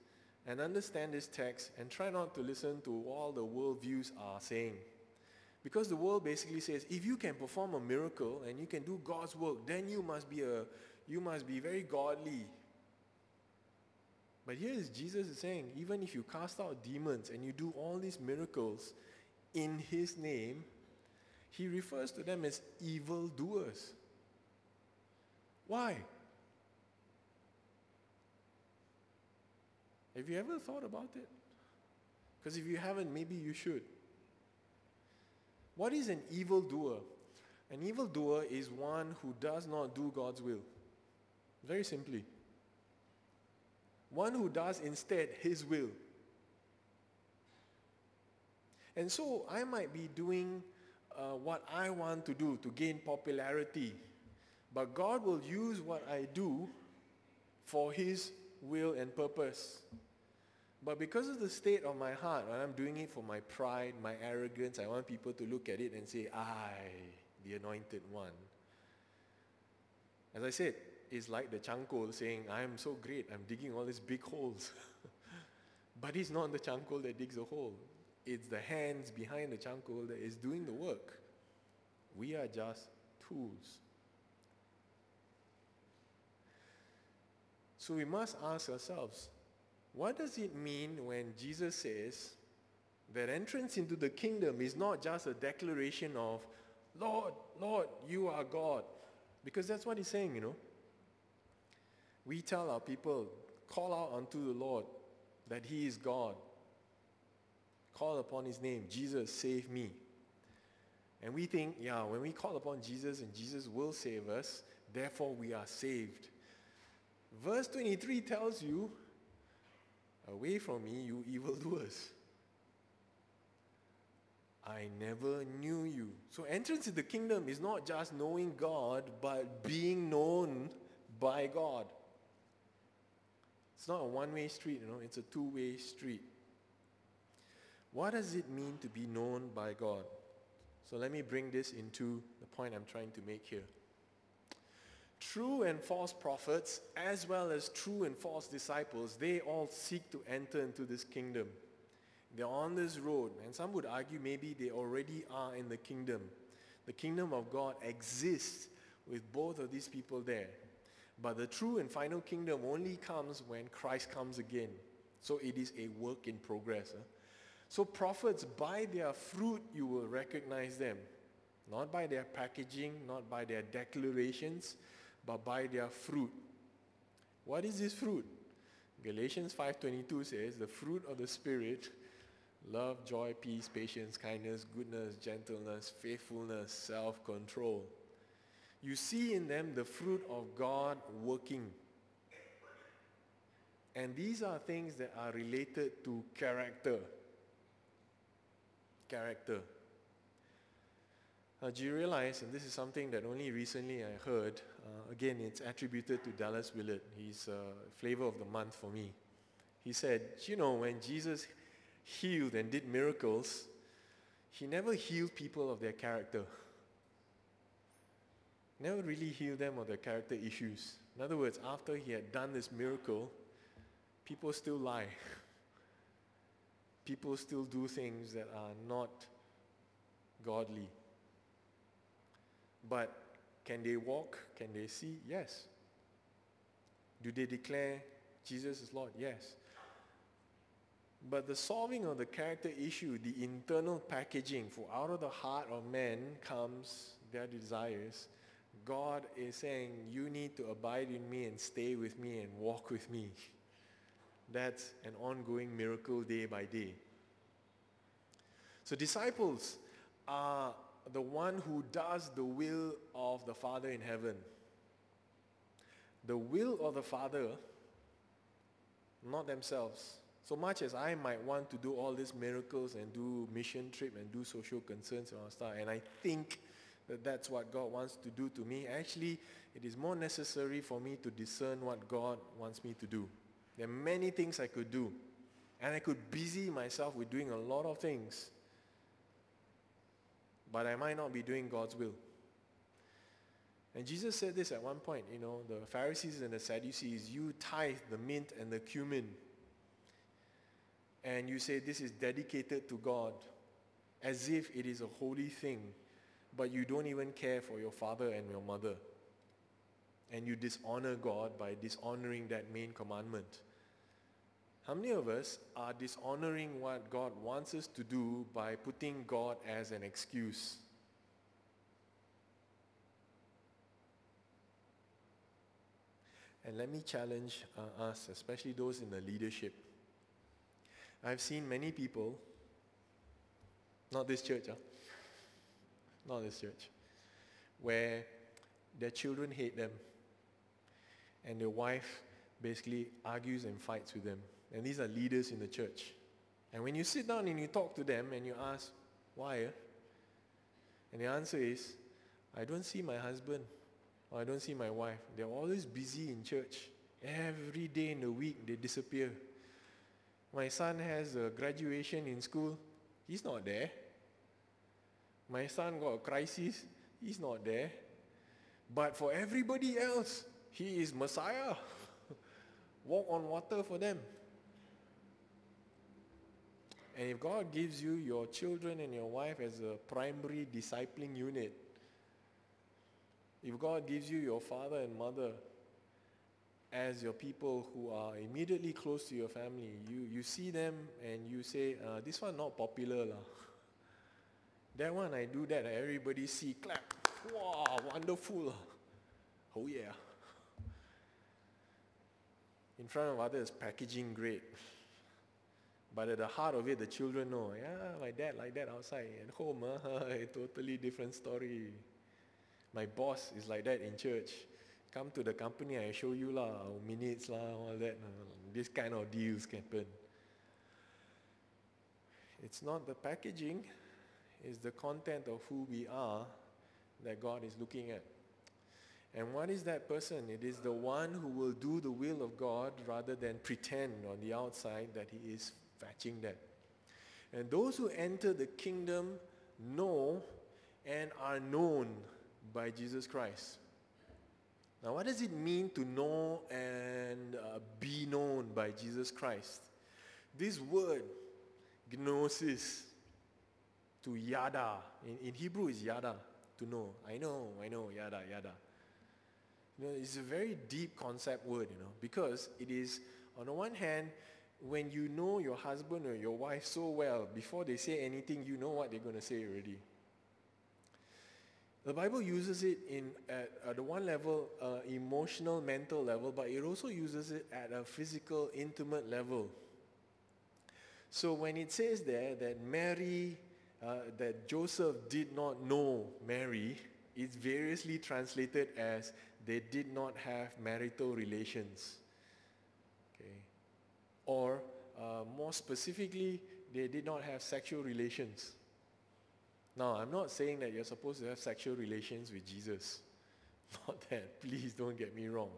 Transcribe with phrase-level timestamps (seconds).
[0.47, 4.77] and understand this text and try not to listen to all the worldviews are saying.
[5.63, 9.01] Because the world basically says, if you can perform a miracle and you can do
[9.05, 10.65] God's work, then you must be a
[11.09, 12.47] you must be very godly.
[14.47, 17.73] But here is Jesus is saying, even if you cast out demons and you do
[17.77, 18.95] all these miracles
[19.55, 20.65] in his name,
[21.51, 23.93] he refers to them as evil doers.
[25.67, 25.97] Why?
[30.17, 31.29] Have you ever thought about it?
[32.39, 33.83] Because if you haven't, maybe you should.
[35.77, 36.99] What is an evildoer?
[37.71, 40.61] An evildoer is one who does not do God's will.
[41.67, 42.25] Very simply.
[44.11, 45.89] One who does instead his will.
[48.97, 50.63] And so I might be doing
[51.17, 53.95] uh, what I want to do to gain popularity,
[54.75, 56.69] but God will use what I do
[57.65, 59.83] for his will and purpose.
[60.85, 63.95] But because of the state of my heart, when I'm doing it for my pride,
[64.03, 66.73] my arrogance, I want people to look at it and say, I,
[67.45, 68.33] the anointed one.
[70.35, 70.75] As I said,
[71.11, 74.73] it's like the chankol saying, I am so great, I'm digging all these big holes.
[76.01, 77.75] but it's not the chankol that digs a hole.
[78.25, 81.19] It's the hands behind the chankol that is doing the work.
[82.17, 82.89] We are just
[83.29, 83.79] tools.
[87.83, 89.29] So we must ask ourselves,
[89.93, 92.35] what does it mean when Jesus says
[93.13, 96.47] that entrance into the kingdom is not just a declaration of,
[96.97, 98.85] Lord, Lord, you are God?
[99.45, 100.55] Because that's what he's saying, you know.
[102.25, 103.27] We tell our people,
[103.69, 104.85] call out unto the Lord
[105.49, 106.37] that he is God.
[107.95, 109.91] Call upon his name, Jesus, save me.
[111.21, 115.35] And we think, yeah, when we call upon Jesus and Jesus will save us, therefore
[115.35, 116.29] we are saved.
[117.45, 118.91] Verse 23 tells you
[120.29, 122.11] Away from me, you evildoers.
[124.65, 126.11] I never knew you.
[126.31, 130.71] So entrance into the kingdom is not just knowing God, but being known
[131.19, 131.87] by God.
[133.77, 136.23] It's not a one-way street, you know, it's a two-way street.
[137.93, 140.05] What does it mean to be known by God?
[140.89, 143.65] So let me bring this into the point I'm trying to make here.
[145.31, 150.21] True and false prophets, as well as true and false disciples, they all seek to
[150.29, 151.47] enter into this kingdom.
[152.37, 156.23] They're on this road, and some would argue maybe they already are in the kingdom.
[156.87, 158.67] The kingdom of God exists
[159.07, 160.49] with both of these people there.
[161.23, 164.71] But the true and final kingdom only comes when Christ comes again.
[165.21, 166.95] So it is a work in progress.
[167.69, 170.97] So prophets, by their fruit, you will recognize them.
[171.71, 174.77] Not by their packaging, not by their declarations,
[175.25, 176.33] but by their fruit.
[177.45, 178.27] What is this fruit?
[179.03, 181.91] Galatians 5:22 says, "The fruit of the spirit,
[182.67, 187.89] love, joy, peace, patience, kindness, goodness, gentleness, faithfulness, self-control."
[188.81, 191.73] You see in them the fruit of God working.
[193.95, 197.01] And these are things that are related to character.
[199.09, 199.63] Character.
[201.63, 205.37] Uh, do you realize, and this is something that only recently I heard, uh, again,
[205.41, 207.03] it's attributed to Dallas Willard.
[207.17, 207.53] He's uh,
[207.99, 209.13] flavor of the month for me.
[209.85, 211.47] He said, you know, when Jesus
[212.03, 213.67] healed and did miracles,
[214.51, 216.43] he never healed people of their character.
[218.81, 220.95] Never really healed them of their character issues.
[221.17, 223.31] In other words, after he had done this miracle,
[224.25, 225.07] people still lie.
[227.05, 229.11] people still do things that are not
[230.45, 230.89] godly.
[232.89, 233.15] But
[233.65, 234.39] can they walk?
[234.57, 235.21] Can they see?
[235.29, 235.67] Yes.
[237.23, 238.03] Do they declare
[238.45, 239.13] Jesus is Lord?
[239.19, 239.55] Yes.
[241.31, 245.69] But the solving of the character issue, the internal packaging, for out of the heart
[245.71, 248.27] of man comes their desires.
[248.85, 252.91] God is saying, you need to abide in me and stay with me and walk
[252.91, 253.29] with me.
[254.53, 256.95] That's an ongoing miracle day by day.
[258.83, 259.77] So disciples
[260.27, 260.75] are
[261.13, 264.35] the one who does the will of the Father in heaven.
[266.27, 267.49] The will of the Father,
[269.29, 270.19] not themselves.
[270.45, 274.17] So much as I might want to do all these miracles and do mission trip
[274.17, 276.59] and do social concerns and all stuff, and I think
[277.09, 279.39] that that's what God wants to do to me, actually,
[279.75, 283.29] it is more necessary for me to discern what God wants me to do.
[283.77, 285.13] There are many things I could do,
[285.81, 288.51] and I could busy myself with doing a lot of things,
[290.73, 292.15] but I might not be doing God's will.
[293.95, 297.53] And Jesus said this at one point, you know, the Pharisees and the Sadducees, you
[297.61, 299.29] tithe the mint and the cumin
[301.25, 303.33] and you say this is dedicated to God
[304.23, 305.81] as if it is a holy thing,
[306.57, 308.95] but you don't even care for your father and your mother.
[310.33, 313.61] And you dishonor God by dishonoring that main commandment.
[314.87, 319.57] How many of us are dishonoring what God wants us to do by putting God
[319.69, 320.77] as an excuse?
[326.65, 329.75] And let me challenge uh, us, especially those in the leadership.
[331.25, 332.39] I've seen many people,
[334.11, 334.75] not this church, huh?
[336.29, 336.91] not this church,
[337.81, 338.25] where
[338.99, 339.91] their children hate them
[341.45, 342.23] and their wife
[342.61, 344.39] basically argues and fights with them.
[344.75, 346.13] And these are leaders in the church.
[346.73, 348.89] And when you sit down and you talk to them and you ask,
[349.35, 349.59] why?
[349.65, 349.69] Eh?
[351.13, 351.93] And the answer is,
[352.57, 353.65] I don't see my husband
[354.31, 355.19] or I don't see my wife.
[355.37, 356.89] They're always busy in church.
[357.23, 359.31] Every day in the week, they disappear.
[360.55, 362.79] My son has a graduation in school.
[363.27, 363.91] He's not there.
[365.49, 366.85] My son got a crisis.
[367.21, 367.93] He's not there.
[368.95, 371.75] But for everybody else, he is Messiah.
[373.05, 374.19] Walk on water for them.
[377.19, 381.77] And if God gives you your children and your wife as a primary discipling unit,
[383.63, 385.53] if God gives you your father and mother
[386.93, 390.95] as your people who are immediately close to your family, you, you see them
[391.25, 393.27] and you say, uh, this one not popular.
[393.27, 393.43] lah.
[394.97, 397.15] That one I do that, everybody see, clap.
[397.55, 398.75] Wow, wonderful.
[399.75, 400.13] Oh yeah.
[402.99, 404.63] In front of others, packaging great.
[406.15, 409.29] But at the heart of it, the children know, yeah, my dad like that outside.
[409.47, 410.21] At home, uh,
[410.53, 411.93] totally different story.
[412.95, 414.51] My boss is like that in church
[415.13, 416.73] come to the company, I show you lah,
[417.07, 418.17] minutes lah, all that.
[418.73, 420.07] This kind of deals can happen.
[422.63, 423.85] It's not the packaging,
[424.65, 426.47] it's the content of who we are
[427.25, 428.23] that God is looking at.
[429.35, 430.49] And what is that person?
[430.49, 434.39] It is the one who will do the will of God rather than pretend on
[434.41, 435.73] the outside that he is
[436.03, 436.57] fetching that.
[437.53, 439.35] And those who enter the kingdom
[439.79, 440.43] know
[441.05, 442.09] and are known
[442.73, 443.79] by Jesus Christ.
[445.03, 449.83] Now, what does it mean to know and uh, be known by Jesus Christ?
[450.57, 451.25] This word,
[452.17, 453.03] gnosis,
[454.23, 456.37] to yada, in, in Hebrew is yada,
[456.79, 457.11] to know.
[457.29, 458.73] I know, I know, yada, yada.
[459.99, 463.21] You know, it's a very deep concept word, you know, because it is,
[463.59, 464.29] on the one hand,
[464.89, 468.77] when you know your husband or your wife so well, before they say anything, you
[468.77, 469.99] know what they're going to say already.
[472.05, 476.69] The Bible uses it in at, at the one level, uh, emotional, mental level, but
[476.69, 479.69] it also uses it at a physical, intimate level.
[481.31, 483.57] So when it says there that Mary,
[484.05, 486.99] uh, that Joseph did not know Mary,
[487.37, 489.33] it's variously translated as
[489.65, 492.17] they did not have marital relations.
[494.47, 494.83] Or
[495.19, 496.61] uh, more specifically,
[496.95, 498.73] they did not have sexual relations.
[499.97, 503.21] Now, I'm not saying that you're supposed to have sexual relations with Jesus.
[504.09, 504.61] Not that.
[504.63, 505.69] Please don't get me wrong.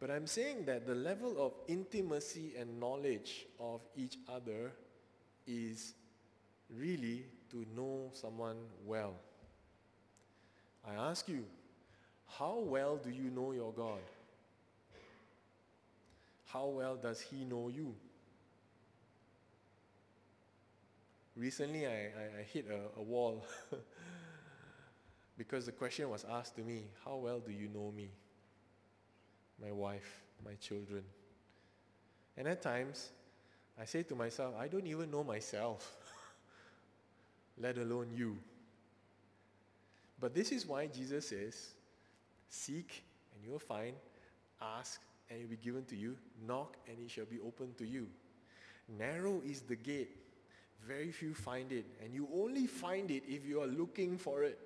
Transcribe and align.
But 0.00 0.10
I'm 0.10 0.26
saying 0.26 0.64
that 0.64 0.86
the 0.86 0.94
level 0.94 1.36
of 1.38 1.52
intimacy 1.68 2.54
and 2.58 2.80
knowledge 2.80 3.46
of 3.58 3.82
each 3.94 4.16
other 4.26 4.72
is 5.46 5.92
really 6.74 7.26
to 7.50 7.66
know 7.76 8.10
someone 8.14 8.56
well. 8.86 9.14
I 10.88 10.94
ask 10.94 11.28
you, 11.28 11.44
how 12.38 12.60
well 12.60 12.96
do 12.96 13.10
you 13.10 13.30
know 13.30 13.52
your 13.52 13.72
God? 13.72 14.00
How 16.52 16.66
well 16.66 16.96
does 16.96 17.20
he 17.20 17.44
know 17.44 17.68
you? 17.68 17.94
recently 21.40 21.86
I, 21.86 21.90
I, 21.90 22.40
I 22.40 22.42
hit 22.52 22.66
a, 22.70 23.00
a 23.00 23.02
wall 23.02 23.44
because 25.38 25.66
the 25.66 25.72
question 25.72 26.08
was 26.10 26.24
asked 26.30 26.54
to 26.56 26.62
me, 26.62 26.84
how 27.04 27.16
well 27.16 27.40
do 27.40 27.50
you 27.50 27.68
know 27.68 27.92
me? 27.96 28.10
My 29.60 29.72
wife, 29.72 30.22
my 30.44 30.54
children. 30.54 31.02
And 32.36 32.46
at 32.46 32.62
times, 32.62 33.10
I 33.80 33.86
say 33.86 34.02
to 34.04 34.14
myself, 34.14 34.54
I 34.58 34.68
don't 34.68 34.86
even 34.86 35.10
know 35.10 35.24
myself, 35.24 35.96
let 37.58 37.78
alone 37.78 38.08
you. 38.14 38.36
But 40.20 40.34
this 40.34 40.52
is 40.52 40.66
why 40.66 40.86
Jesus 40.86 41.28
says, 41.28 41.68
seek 42.50 43.02
and 43.34 43.44
you'll 43.44 43.58
find, 43.58 43.94
ask 44.60 45.00
and 45.30 45.38
it 45.38 45.42
will 45.42 45.50
be 45.50 45.56
given 45.56 45.84
to 45.86 45.96
you, 45.96 46.16
knock 46.46 46.76
and 46.88 46.98
it 46.98 47.10
shall 47.10 47.24
be 47.24 47.38
opened 47.40 47.78
to 47.78 47.86
you. 47.86 48.08
Narrow 48.98 49.40
is 49.46 49.60
the 49.62 49.76
gate 49.76 50.16
Very 50.86 51.12
few 51.12 51.34
find 51.34 51.72
it. 51.72 51.86
And 52.02 52.14
you 52.14 52.28
only 52.34 52.66
find 52.66 53.10
it 53.10 53.24
if 53.28 53.46
you 53.46 53.60
are 53.60 53.66
looking 53.66 54.16
for 54.18 54.42
it. 54.42 54.58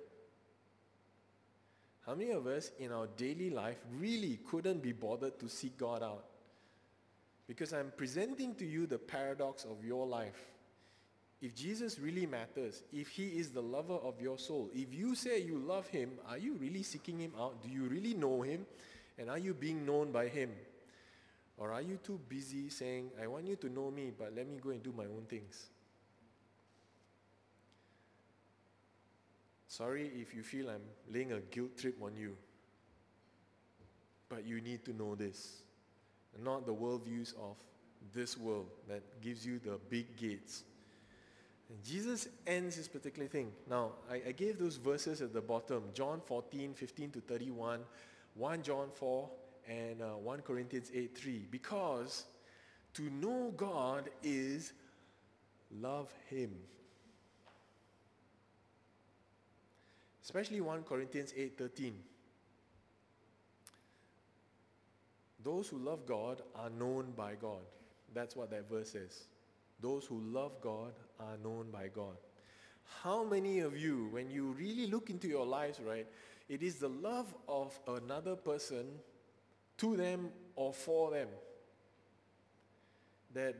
How 2.05 2.15
many 2.15 2.31
of 2.31 2.45
us 2.45 2.71
in 2.79 2.91
our 2.91 3.07
daily 3.17 3.49
life 3.49 3.77
really 3.97 4.39
couldn't 4.49 4.81
be 4.81 4.91
bothered 4.91 5.39
to 5.39 5.49
seek 5.49 5.77
God 5.77 6.03
out? 6.03 6.25
Because 7.47 7.73
I'm 7.73 7.91
presenting 7.95 8.55
to 8.55 8.65
you 8.65 8.87
the 8.87 8.97
paradox 8.97 9.65
of 9.65 9.83
your 9.83 10.05
life. 10.05 10.39
If 11.41 11.55
Jesus 11.55 11.99
really 11.99 12.25
matters, 12.25 12.83
if 12.93 13.09
he 13.09 13.27
is 13.27 13.49
the 13.49 13.61
lover 13.61 13.95
of 13.95 14.21
your 14.21 14.39
soul, 14.39 14.69
if 14.73 14.93
you 14.93 15.15
say 15.15 15.41
you 15.41 15.57
love 15.57 15.87
him, 15.87 16.11
are 16.27 16.37
you 16.37 16.53
really 16.53 16.81
seeking 16.81 17.19
him 17.19 17.33
out? 17.37 17.61
Do 17.61 17.69
you 17.69 17.83
really 17.83 18.13
know 18.13 18.41
him? 18.41 18.65
And 19.17 19.29
are 19.29 19.37
you 19.37 19.53
being 19.53 19.85
known 19.85 20.11
by 20.11 20.27
him? 20.27 20.51
Or 21.57 21.71
are 21.71 21.81
you 21.81 21.97
too 22.03 22.19
busy 22.27 22.69
saying, 22.69 23.11
I 23.21 23.27
want 23.27 23.47
you 23.47 23.55
to 23.55 23.69
know 23.69 23.89
me, 23.89 24.11
but 24.17 24.35
let 24.35 24.47
me 24.47 24.57
go 24.61 24.71
and 24.71 24.83
do 24.83 24.93
my 24.95 25.05
own 25.05 25.25
things? 25.29 25.67
Sorry 29.67 30.11
if 30.21 30.33
you 30.33 30.41
feel 30.41 30.69
I'm 30.69 30.81
laying 31.11 31.31
a 31.31 31.39
guilt 31.39 31.77
trip 31.77 31.95
on 32.01 32.15
you. 32.15 32.35
But 34.29 34.45
you 34.45 34.61
need 34.61 34.85
to 34.85 34.93
know 34.93 35.15
this. 35.15 35.61
Not 36.41 36.65
the 36.65 36.73
worldviews 36.73 37.33
of 37.35 37.55
this 38.13 38.37
world 38.37 38.67
that 38.87 39.21
gives 39.21 39.45
you 39.45 39.59
the 39.59 39.79
big 39.89 40.17
gates. 40.17 40.63
And 41.69 41.83
Jesus 41.83 42.27
ends 42.45 42.75
this 42.75 42.87
particular 42.87 43.27
thing. 43.27 43.51
Now, 43.69 43.91
I, 44.09 44.21
I 44.27 44.31
gave 44.31 44.59
those 44.59 44.75
verses 44.77 45.21
at 45.21 45.33
the 45.33 45.41
bottom 45.41 45.83
John 45.93 46.21
14, 46.25 46.73
15 46.73 47.11
to 47.11 47.21
31, 47.21 47.79
1 48.35 48.63
John 48.63 48.87
4, 48.93 49.29
and 49.67 50.01
uh, 50.01 50.17
1 50.17 50.41
Corinthians 50.41 50.91
8, 50.93 51.17
3. 51.17 51.47
Because 51.49 52.25
to 52.93 53.03
know 53.03 53.53
God 53.57 54.09
is 54.23 54.73
love 55.81 56.13
Him. 56.29 56.51
Especially 60.23 60.61
1 60.61 60.83
Corinthians 60.83 61.33
8, 61.35 61.57
13. 61.57 61.93
Those 65.43 65.67
who 65.67 65.77
love 65.77 66.05
God 66.07 66.41
are 66.55 66.71
known 66.71 67.13
by 67.15 67.35
God. 67.35 67.61
That's 68.13 68.35
what 68.35 68.49
that 68.51 68.67
verse 68.69 68.91
says. 68.91 69.25
Those 69.79 70.05
who 70.05 70.19
love 70.19 70.53
God 70.61 70.93
are 71.19 71.37
known 71.43 71.69
by 71.71 71.89
God. 71.93 72.15
How 73.03 73.23
many 73.23 73.59
of 73.59 73.77
you, 73.77 74.07
when 74.11 74.31
you 74.31 74.55
really 74.57 74.87
look 74.87 75.09
into 75.09 75.27
your 75.27 75.45
lives, 75.45 75.79
right, 75.79 76.07
it 76.47 76.61
is 76.61 76.75
the 76.75 76.89
love 76.89 77.33
of 77.47 77.77
another 77.87 78.35
person 78.35 78.85
to 79.77 79.97
them 79.97 80.29
or 80.55 80.73
for 80.73 81.11
them 81.11 81.27
that 83.33 83.55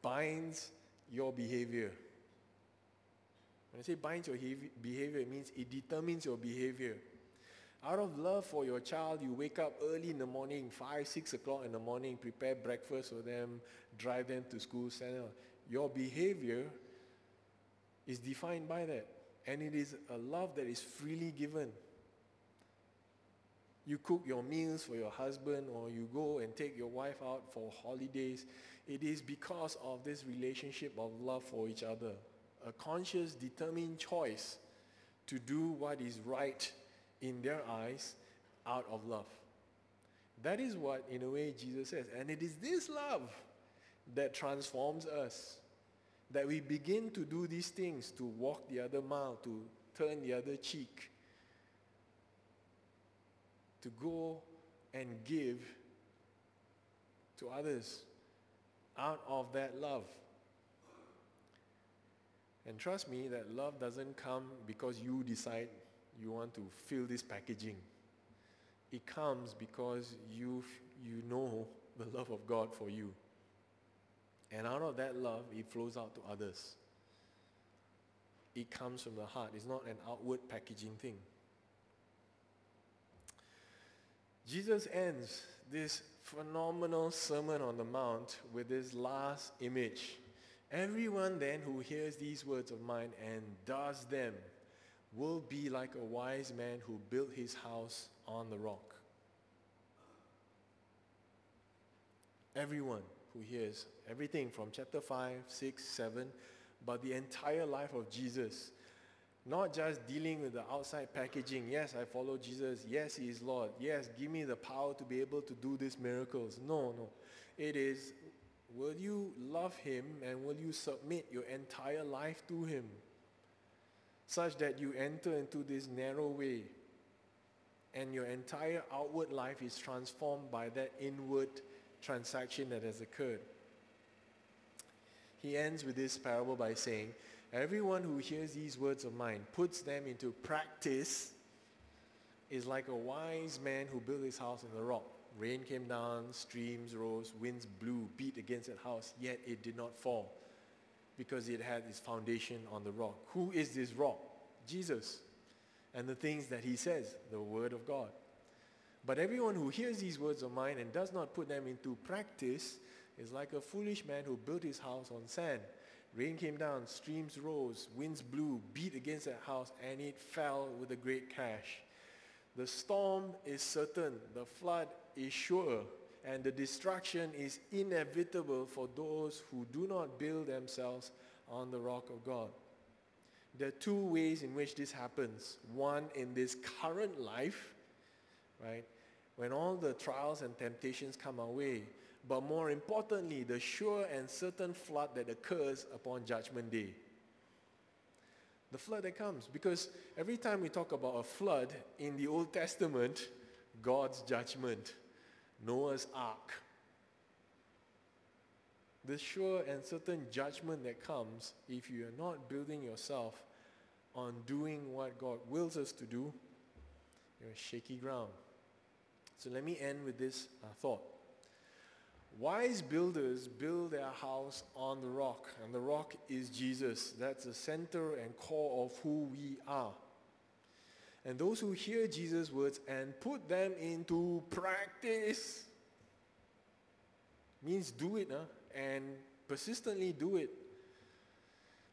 binds 0.00 0.70
your 1.10 1.32
behavior. 1.32 1.92
When 3.70 3.80
I 3.80 3.82
say 3.82 3.94
binds 3.94 4.28
your 4.28 4.36
behavior, 4.36 5.20
it 5.20 5.30
means 5.30 5.50
it 5.56 5.70
determines 5.70 6.24
your 6.24 6.36
behavior. 6.36 6.96
Out 7.84 7.98
of 7.98 8.18
love 8.18 8.46
for 8.46 8.64
your 8.64 8.80
child, 8.80 9.20
you 9.22 9.34
wake 9.34 9.58
up 9.58 9.74
early 9.82 10.10
in 10.10 10.18
the 10.18 10.26
morning, 10.26 10.70
5, 10.70 11.06
6 11.06 11.32
o'clock 11.34 11.62
in 11.64 11.72
the 11.72 11.78
morning, 11.78 12.16
prepare 12.16 12.54
breakfast 12.54 13.10
for 13.10 13.22
them, 13.22 13.60
drive 13.98 14.28
them 14.28 14.44
to 14.50 14.60
school, 14.60 14.88
send 14.88 15.16
them. 15.16 15.24
Your 15.68 15.88
behavior 15.88 16.70
is 18.06 18.18
defined 18.18 18.68
by 18.68 18.86
that. 18.86 19.08
And 19.46 19.62
it 19.62 19.74
is 19.74 19.96
a 20.10 20.16
love 20.16 20.54
that 20.54 20.66
is 20.66 20.80
freely 20.80 21.32
given. 21.32 21.72
You 23.84 23.98
cook 23.98 24.22
your 24.24 24.42
meals 24.42 24.84
for 24.84 24.94
your 24.94 25.10
husband 25.10 25.66
or 25.72 25.90
you 25.90 26.08
go 26.12 26.38
and 26.38 26.54
take 26.54 26.76
your 26.76 26.88
wife 26.88 27.16
out 27.24 27.42
for 27.52 27.72
holidays. 27.82 28.46
It 28.86 29.02
is 29.02 29.20
because 29.20 29.76
of 29.82 30.04
this 30.04 30.24
relationship 30.24 30.92
of 30.98 31.10
love 31.20 31.42
for 31.42 31.66
each 31.66 31.82
other. 31.82 32.12
A 32.66 32.72
conscious, 32.72 33.34
determined 33.34 33.98
choice 33.98 34.58
to 35.26 35.38
do 35.38 35.70
what 35.70 36.00
is 36.00 36.20
right 36.24 36.70
in 37.20 37.42
their 37.42 37.62
eyes 37.68 38.14
out 38.66 38.86
of 38.90 39.06
love. 39.06 39.26
That 40.42 40.60
is 40.60 40.76
what, 40.76 41.04
in 41.10 41.22
a 41.22 41.30
way, 41.30 41.54
Jesus 41.56 41.90
says. 41.90 42.06
And 42.18 42.30
it 42.30 42.42
is 42.42 42.56
this 42.56 42.88
love 42.88 43.22
that 44.14 44.34
transforms 44.34 45.06
us. 45.06 45.56
That 46.30 46.46
we 46.46 46.60
begin 46.60 47.10
to 47.10 47.24
do 47.24 47.46
these 47.46 47.68
things, 47.68 48.10
to 48.12 48.24
walk 48.24 48.68
the 48.68 48.80
other 48.80 49.02
mile, 49.02 49.38
to 49.44 49.62
turn 49.96 50.22
the 50.22 50.32
other 50.32 50.56
cheek, 50.56 51.11
to 53.82 53.90
go 54.00 54.42
and 54.94 55.22
give 55.24 55.60
to 57.38 57.48
others 57.48 58.02
out 58.98 59.20
of 59.28 59.52
that 59.52 59.80
love. 59.80 60.04
And 62.66 62.78
trust 62.78 63.10
me, 63.10 63.26
that 63.28 63.54
love 63.54 63.80
doesn't 63.80 64.16
come 64.16 64.44
because 64.66 65.00
you 65.00 65.22
decide 65.24 65.68
you 66.20 66.30
want 66.30 66.54
to 66.54 66.62
fill 66.86 67.06
this 67.06 67.22
packaging. 67.22 67.76
It 68.92 69.06
comes 69.06 69.54
because 69.54 70.14
you, 70.30 70.62
you 71.02 71.22
know 71.28 71.66
the 71.98 72.06
love 72.16 72.30
of 72.30 72.46
God 72.46 72.72
for 72.72 72.88
you. 72.88 73.12
And 74.50 74.66
out 74.66 74.82
of 74.82 74.96
that 74.98 75.16
love, 75.16 75.44
it 75.56 75.66
flows 75.66 75.96
out 75.96 76.14
to 76.14 76.20
others. 76.30 76.76
It 78.54 78.70
comes 78.70 79.02
from 79.02 79.16
the 79.16 79.24
heart. 79.24 79.52
It's 79.54 79.64
not 79.64 79.86
an 79.86 79.96
outward 80.06 80.40
packaging 80.48 80.96
thing. 81.00 81.16
Jesus 84.46 84.88
ends 84.92 85.42
this 85.70 86.02
phenomenal 86.24 87.10
Sermon 87.10 87.62
on 87.62 87.76
the 87.76 87.84
Mount 87.84 88.38
with 88.52 88.68
this 88.68 88.94
last 88.94 89.52
image. 89.60 90.18
Everyone 90.70 91.38
then 91.38 91.60
who 91.64 91.80
hears 91.80 92.16
these 92.16 92.46
words 92.46 92.70
of 92.70 92.80
mine 92.80 93.10
and 93.24 93.42
does 93.66 94.04
them 94.06 94.34
will 95.14 95.40
be 95.40 95.68
like 95.68 95.90
a 95.94 96.04
wise 96.04 96.52
man 96.56 96.78
who 96.86 96.98
built 97.10 97.30
his 97.34 97.54
house 97.54 98.08
on 98.26 98.48
the 98.50 98.56
rock. 98.56 98.94
Everyone 102.56 103.02
who 103.32 103.40
hears 103.40 103.86
everything 104.10 104.50
from 104.50 104.68
chapter 104.72 105.00
5, 105.00 105.32
6, 105.48 105.84
7, 105.84 106.26
but 106.84 107.02
the 107.02 107.12
entire 107.12 107.66
life 107.66 107.94
of 107.94 108.10
Jesus, 108.10 108.72
not 109.44 109.72
just 109.72 110.06
dealing 110.06 110.40
with 110.40 110.52
the 110.52 110.62
outside 110.70 111.12
packaging. 111.12 111.68
Yes, 111.68 111.94
I 112.00 112.04
follow 112.04 112.36
Jesus. 112.36 112.86
Yes, 112.88 113.16
he 113.16 113.28
is 113.28 113.42
Lord. 113.42 113.70
Yes, 113.80 114.08
give 114.18 114.30
me 114.30 114.44
the 114.44 114.56
power 114.56 114.94
to 114.94 115.04
be 115.04 115.20
able 115.20 115.42
to 115.42 115.54
do 115.54 115.76
these 115.76 115.98
miracles. 115.98 116.60
No, 116.66 116.94
no. 116.96 117.08
It 117.58 117.76
is, 117.76 118.12
will 118.74 118.94
you 118.94 119.32
love 119.38 119.76
him 119.76 120.04
and 120.24 120.44
will 120.44 120.56
you 120.56 120.72
submit 120.72 121.26
your 121.32 121.44
entire 121.44 122.04
life 122.04 122.42
to 122.48 122.64
him? 122.64 122.84
such 124.32 124.56
that 124.56 124.78
you 124.78 124.94
enter 124.98 125.36
into 125.36 125.62
this 125.62 125.88
narrow 125.88 126.28
way 126.28 126.62
and 127.92 128.14
your 128.14 128.24
entire 128.24 128.82
outward 128.90 129.30
life 129.30 129.60
is 129.60 129.76
transformed 129.76 130.50
by 130.50 130.70
that 130.70 130.90
inward 130.98 131.50
transaction 132.00 132.70
that 132.70 132.82
has 132.82 133.02
occurred. 133.02 133.40
He 135.42 135.54
ends 135.54 135.84
with 135.84 135.96
this 135.96 136.16
parable 136.16 136.56
by 136.56 136.72
saying, 136.72 137.12
Everyone 137.52 138.02
who 138.02 138.16
hears 138.16 138.52
these 138.52 138.78
words 138.78 139.04
of 139.04 139.14
mine, 139.14 139.46
puts 139.52 139.82
them 139.82 140.04
into 140.06 140.32
practice, 140.42 141.32
is 142.50 142.66
like 142.66 142.88
a 142.88 142.94
wise 142.94 143.60
man 143.62 143.86
who 143.92 144.00
built 144.00 144.22
his 144.22 144.38
house 144.38 144.64
on 144.64 144.76
the 144.76 144.82
rock. 144.82 145.04
Rain 145.38 145.62
came 145.62 145.86
down, 145.86 146.24
streams 146.32 146.94
rose, 146.94 147.32
winds 147.40 147.66
blew, 147.66 148.08
beat 148.16 148.36
against 148.38 148.68
that 148.68 148.78
house, 148.82 149.14
yet 149.20 149.38
it 149.46 149.62
did 149.62 149.76
not 149.76 149.96
fall 149.98 150.32
because 151.16 151.48
it 151.48 151.60
had 151.60 151.82
its 151.88 152.00
foundation 152.00 152.58
on 152.70 152.84
the 152.84 152.90
rock. 152.90 153.16
Who 153.28 153.50
is 153.52 153.70
this 153.70 153.92
rock? 153.92 154.18
Jesus. 154.66 155.20
And 155.94 156.08
the 156.08 156.14
things 156.14 156.46
that 156.46 156.64
he 156.64 156.76
says, 156.76 157.14
the 157.30 157.40
word 157.40 157.72
of 157.72 157.86
God. 157.86 158.08
But 159.04 159.18
everyone 159.18 159.54
who 159.54 159.68
hears 159.68 159.98
these 159.98 160.18
words 160.18 160.42
of 160.42 160.52
mine 160.52 160.78
and 160.78 160.92
does 160.92 161.12
not 161.12 161.34
put 161.34 161.48
them 161.48 161.66
into 161.66 161.96
practice 162.04 162.76
is 163.18 163.32
like 163.32 163.52
a 163.52 163.60
foolish 163.60 164.04
man 164.06 164.24
who 164.24 164.36
built 164.36 164.62
his 164.62 164.78
house 164.78 165.10
on 165.10 165.26
sand. 165.26 165.60
Rain 166.14 166.36
came 166.36 166.56
down, 166.56 166.86
streams 166.86 167.38
rose, 167.38 167.88
winds 167.96 168.20
blew, 168.20 168.60
beat 168.74 168.94
against 168.94 169.26
that 169.26 169.40
house, 169.46 169.72
and 169.90 170.00
it 170.00 170.20
fell 170.20 170.68
with 170.78 170.90
a 170.90 170.96
great 170.96 171.34
crash. 171.34 171.78
The 172.54 172.66
storm 172.66 173.32
is 173.46 173.62
certain, 173.62 174.14
the 174.34 174.44
flood 174.44 174.88
is 175.16 175.32
sure, 175.32 175.80
and 176.24 176.44
the 176.44 176.52
destruction 176.52 177.30
is 177.34 177.60
inevitable 177.72 178.66
for 178.66 178.88
those 178.94 179.42
who 179.50 179.66
do 179.72 179.86
not 179.88 180.18
build 180.18 180.48
themselves 180.48 181.12
on 181.50 181.70
the 181.70 181.78
rock 181.78 182.10
of 182.10 182.24
God. 182.24 182.50
There 183.58 183.68
are 183.68 183.72
two 183.72 184.06
ways 184.06 184.42
in 184.42 184.54
which 184.54 184.74
this 184.74 184.92
happens. 184.92 185.56
One, 185.74 186.04
in 186.14 186.34
this 186.34 186.56
current 186.80 187.20
life, 187.20 187.74
right, 188.62 188.84
when 189.36 189.52
all 189.52 189.76
the 189.76 189.94
trials 189.94 190.42
and 190.42 190.56
temptations 190.58 191.16
come 191.16 191.40
our 191.40 191.46
way, 191.46 191.82
but 192.28 192.42
more 192.42 192.70
importantly, 192.70 193.42
the 193.42 193.58
sure 193.58 194.06
and 194.14 194.28
certain 194.28 194.72
flood 194.74 195.10
that 195.14 195.28
occurs 195.28 195.86
upon 195.94 196.24
Judgment 196.24 196.70
Day. 196.70 196.90
The 198.70 198.78
flood 198.78 199.02
that 199.02 199.18
comes. 199.18 199.48
Because 199.52 199.88
every 200.16 200.36
time 200.36 200.62
we 200.62 200.68
talk 200.68 200.92
about 200.92 201.16
a 201.16 201.22
flood 201.22 201.72
in 201.98 202.16
the 202.16 202.26
Old 202.26 202.52
Testament, 202.52 203.28
God's 203.82 204.22
judgment, 204.22 204.94
Noah's 205.66 206.06
ark. 206.14 206.54
the 209.04 209.18
sure 209.18 209.62
and 209.68 209.84
certain 209.84 210.26
judgment 210.30 210.84
that 210.84 211.02
comes 211.04 211.54
if 211.68 211.90
you 211.90 212.04
are 212.04 212.14
not 212.16 212.48
building 212.48 212.82
yourself 212.82 213.42
on 214.14 214.34
doing 214.46 214.92
what 214.92 215.18
God 215.18 215.38
wills 215.48 215.76
us 215.76 215.92
to 215.92 216.04
do, 216.04 216.32
you're 217.40 217.50
shaky 217.56 217.96
ground. 217.96 218.30
So 219.38 219.50
let 219.50 219.64
me 219.64 219.76
end 219.80 220.04
with 220.04 220.18
this 220.18 220.46
uh, 220.62 220.68
thought. 220.80 221.02
Wise 222.38 222.82
builders 222.82 223.46
build 223.46 223.92
their 223.92 224.10
house 224.10 224.64
on 224.74 225.00
the 225.00 225.06
rock, 225.06 225.48
and 225.64 225.74
the 225.74 225.78
rock 225.78 226.14
is 226.28 226.48
Jesus. 226.48 227.12
That's 227.18 227.44
the 227.44 227.54
center 227.54 228.14
and 228.16 228.36
core 228.36 228.86
of 228.86 228.96
who 229.02 229.28
we 229.30 229.58
are. 229.68 229.92
And 231.24 231.38
those 231.38 231.60
who 231.60 231.72
hear 231.72 232.06
Jesus' 232.08 232.50
words 232.50 232.80
and 232.88 233.18
put 233.20 233.48
them 233.48 233.72
into 233.80 234.42
practice 234.50 235.64
means 237.62 237.92
do 237.92 238.16
it 238.16 238.28
huh? 238.30 238.38
and 238.74 239.04
persistently 239.46 240.12
do 240.12 240.36
it. 240.36 240.50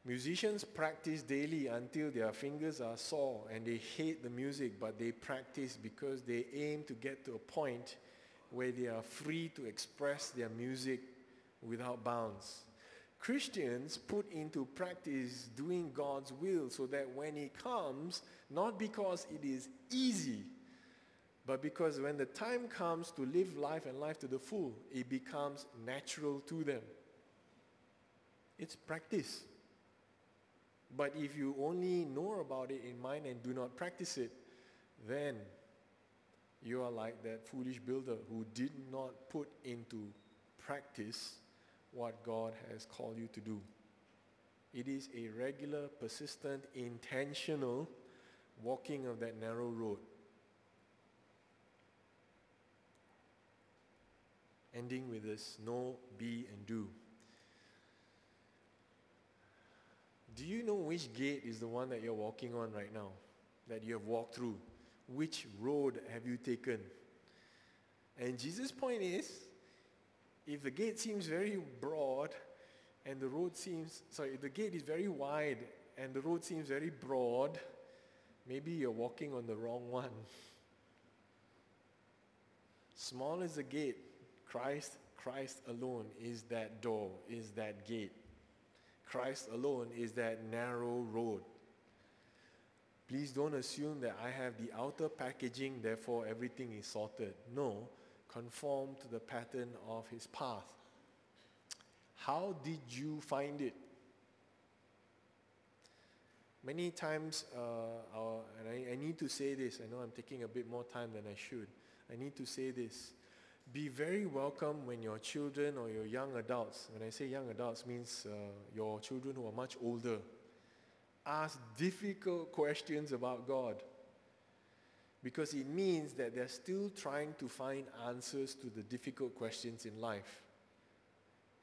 Musicians 0.06 0.64
practice 0.64 1.22
daily 1.22 1.68
until 1.68 2.10
their 2.10 2.32
fingers 2.32 2.82
are 2.82 2.98
sore 2.98 3.44
and 3.54 3.66
they 3.66 3.80
hate 3.98 4.24
the 4.24 4.30
music, 4.30 4.80
but 4.80 4.98
they 4.98 5.12
practice 5.12 5.78
because 5.80 6.24
they 6.24 6.46
aim 6.54 6.84
to 6.88 6.94
get 6.94 7.24
to 7.26 7.36
a 7.36 7.38
point 7.38 7.98
where 8.52 8.72
they 8.72 8.88
are 8.88 9.02
free 9.02 9.50
to 9.56 9.66
express 9.66 10.30
their 10.30 10.50
music 10.50 11.02
without 11.62 12.04
bounds. 12.04 12.64
Christians 13.20 13.98
put 13.98 14.32
into 14.32 14.66
practice 14.66 15.50
doing 15.56 15.92
God's 15.94 16.32
will 16.32 16.70
so 16.70 16.86
that 16.88 17.08
when 17.14 17.36
He 17.36 17.50
comes, 17.50 18.22
not 18.50 18.80
because 18.80 19.28
it 19.30 19.46
is 19.46 19.68
easy, 19.92 20.44
but 21.46 21.62
because 21.62 22.00
when 22.00 22.16
the 22.18 22.26
time 22.26 22.68
comes 22.68 23.12
to 23.12 23.26
live 23.26 23.58
life 23.58 23.86
and 23.86 24.00
life 24.00 24.20
to 24.20 24.28
the 24.28 24.40
full, 24.40 24.74
it 24.94 25.10
becomes 25.10 25.66
natural 25.86 26.40
to 26.42 26.64
them. 26.64 26.82
It's 28.58 28.76
practice. 28.76 29.42
But 30.96 31.14
if 31.16 31.38
you 31.38 31.56
only 31.62 32.06
know 32.06 32.40
about 32.40 32.72
it 32.72 32.82
in 32.88 33.02
mind 33.02 33.26
and 33.26 33.42
do 33.44 33.54
not 33.54 33.76
practice 33.76 34.18
it, 34.18 34.32
then 35.08 35.36
you 36.64 36.84
are 36.84 36.92
like 36.92 37.24
that 37.24 37.48
foolish 37.48 37.80
builder 37.80 38.16
who 38.30 38.46
did 38.54 38.72
not 38.92 39.30
put 39.30 39.50
into 39.64 40.08
practice 40.58 41.36
what 41.92 42.22
God 42.24 42.54
has 42.72 42.86
called 42.86 43.18
you 43.18 43.28
to 43.34 43.40
do. 43.40 43.60
It 44.74 44.88
is 44.88 45.10
a 45.16 45.30
regular, 45.30 45.88
persistent, 46.00 46.66
intentional 46.76 47.90
walking 48.62 49.08
of 49.08 49.20
that 49.22 49.40
narrow 49.40 49.70
road. 49.70 49.98
Ending 54.76 55.10
with 55.10 55.24
this 55.24 55.58
know, 55.66 55.96
be, 56.18 56.46
and 56.54 56.66
do. 56.68 56.88
Do 60.36 60.46
you 60.46 60.64
know 60.64 60.76
which 60.76 61.12
gate 61.14 61.42
is 61.44 61.60
the 61.60 61.68
one 61.68 61.90
that 61.90 62.04
you're 62.04 62.14
walking 62.14 62.54
on 62.54 62.72
right 62.72 62.94
now? 62.94 63.08
That 63.68 63.84
you 63.84 63.94
have 63.94 64.06
walked 64.06 64.36
through? 64.36 64.56
Which 65.14 65.48
road 65.60 66.00
have 66.14 66.26
you 66.26 66.38
taken? 66.38 66.80
And 68.18 68.38
Jesus' 68.38 68.72
point 68.72 69.02
is 69.02 69.32
if 70.46 70.62
the 70.62 70.72
gate 70.72 71.00
seems 71.00 71.26
very 71.26 71.60
broad 71.80 72.30
and 73.06 73.20
the 73.20 73.28
road 73.28 73.56
seems, 73.56 74.04
sorry, 74.10 74.34
if 74.34 74.42
the 74.42 74.50
gate 74.50 74.74
is 74.74 74.84
very 74.84 75.08
wide 75.08 75.60
and 75.98 76.14
the 76.14 76.22
road 76.22 76.44
seems 76.44 76.68
very 76.68 76.90
broad, 76.90 77.60
maybe 78.48 78.72
you're 78.72 78.92
walking 78.92 79.34
on 79.34 79.46
the 79.46 79.56
wrong 79.56 79.90
one. 79.90 80.10
Small 82.96 83.42
is 83.42 83.56
the 83.56 83.64
gate, 83.64 83.98
Christ, 84.46 84.98
Christ 85.16 85.62
alone 85.68 86.06
is 86.22 86.44
that 86.44 86.82
door, 86.82 87.12
is 87.30 87.52
that 87.52 87.88
gate. 87.88 88.12
Christ 89.06 89.50
alone 89.52 89.88
is 89.98 90.12
that 90.14 90.44
narrow 90.46 91.06
road. 91.12 91.42
Please 93.10 93.32
don't 93.32 93.56
assume 93.56 94.00
that 94.02 94.16
I 94.24 94.30
have 94.30 94.54
the 94.60 94.72
outer 94.78 95.10
packaging, 95.10 95.82
therefore 95.82 96.28
everything 96.30 96.74
is 96.78 96.86
sorted. 96.86 97.34
No, 97.56 97.90
conform 98.32 98.90
to 99.02 99.08
the 99.08 99.20
pattern 99.20 99.70
of 99.90 100.08
his 100.10 100.28
path. 100.28 100.72
How 102.18 102.56
did 102.64 102.78
you 102.88 103.20
find 103.22 103.62
it? 103.62 103.74
Many 106.64 106.92
times, 106.92 107.46
uh, 107.58 108.16
our, 108.16 108.42
and 108.60 108.70
I, 108.70 108.92
I 108.92 108.96
need 108.96 109.18
to 109.20 109.28
say 109.28 109.56
this, 109.56 109.80
I 109.84 109.90
know 109.92 110.04
I'm 110.04 110.12
taking 110.12 110.44
a 110.44 110.48
bit 110.48 110.70
more 110.70 110.84
time 110.84 111.10
than 111.12 111.24
I 111.26 111.36
should. 111.36 111.68
I 112.14 112.16
need 112.16 112.36
to 112.36 112.46
say 112.46 112.70
this. 112.70 113.14
Be 113.74 113.88
very 113.88 114.28
welcome 114.28 114.86
when 114.86 115.02
your 115.02 115.18
children 115.18 115.78
or 115.80 115.90
your 115.90 116.06
young 116.06 116.36
adults, 116.36 116.90
when 116.94 117.08
I 117.08 117.10
say 117.10 117.26
young 117.26 117.50
adults 117.50 117.88
means 117.88 118.28
uh, 118.30 118.36
your 118.76 119.00
children 119.00 119.36
who 119.36 119.48
are 119.48 119.52
much 119.52 119.78
older, 119.84 120.18
ask 121.30 121.60
difficult 121.78 122.52
questions 122.52 123.12
about 123.12 123.48
God 123.48 123.84
because 125.22 125.54
it 125.54 125.68
means 125.68 126.14
that 126.14 126.34
they're 126.34 126.48
still 126.48 126.90
trying 126.90 127.36
to 127.40 127.48
find 127.48 127.86
answers 128.08 128.56
to 128.56 128.68
the 128.68 128.82
difficult 128.82 129.36
questions 129.36 129.86
in 129.86 130.00
life. 130.00 130.42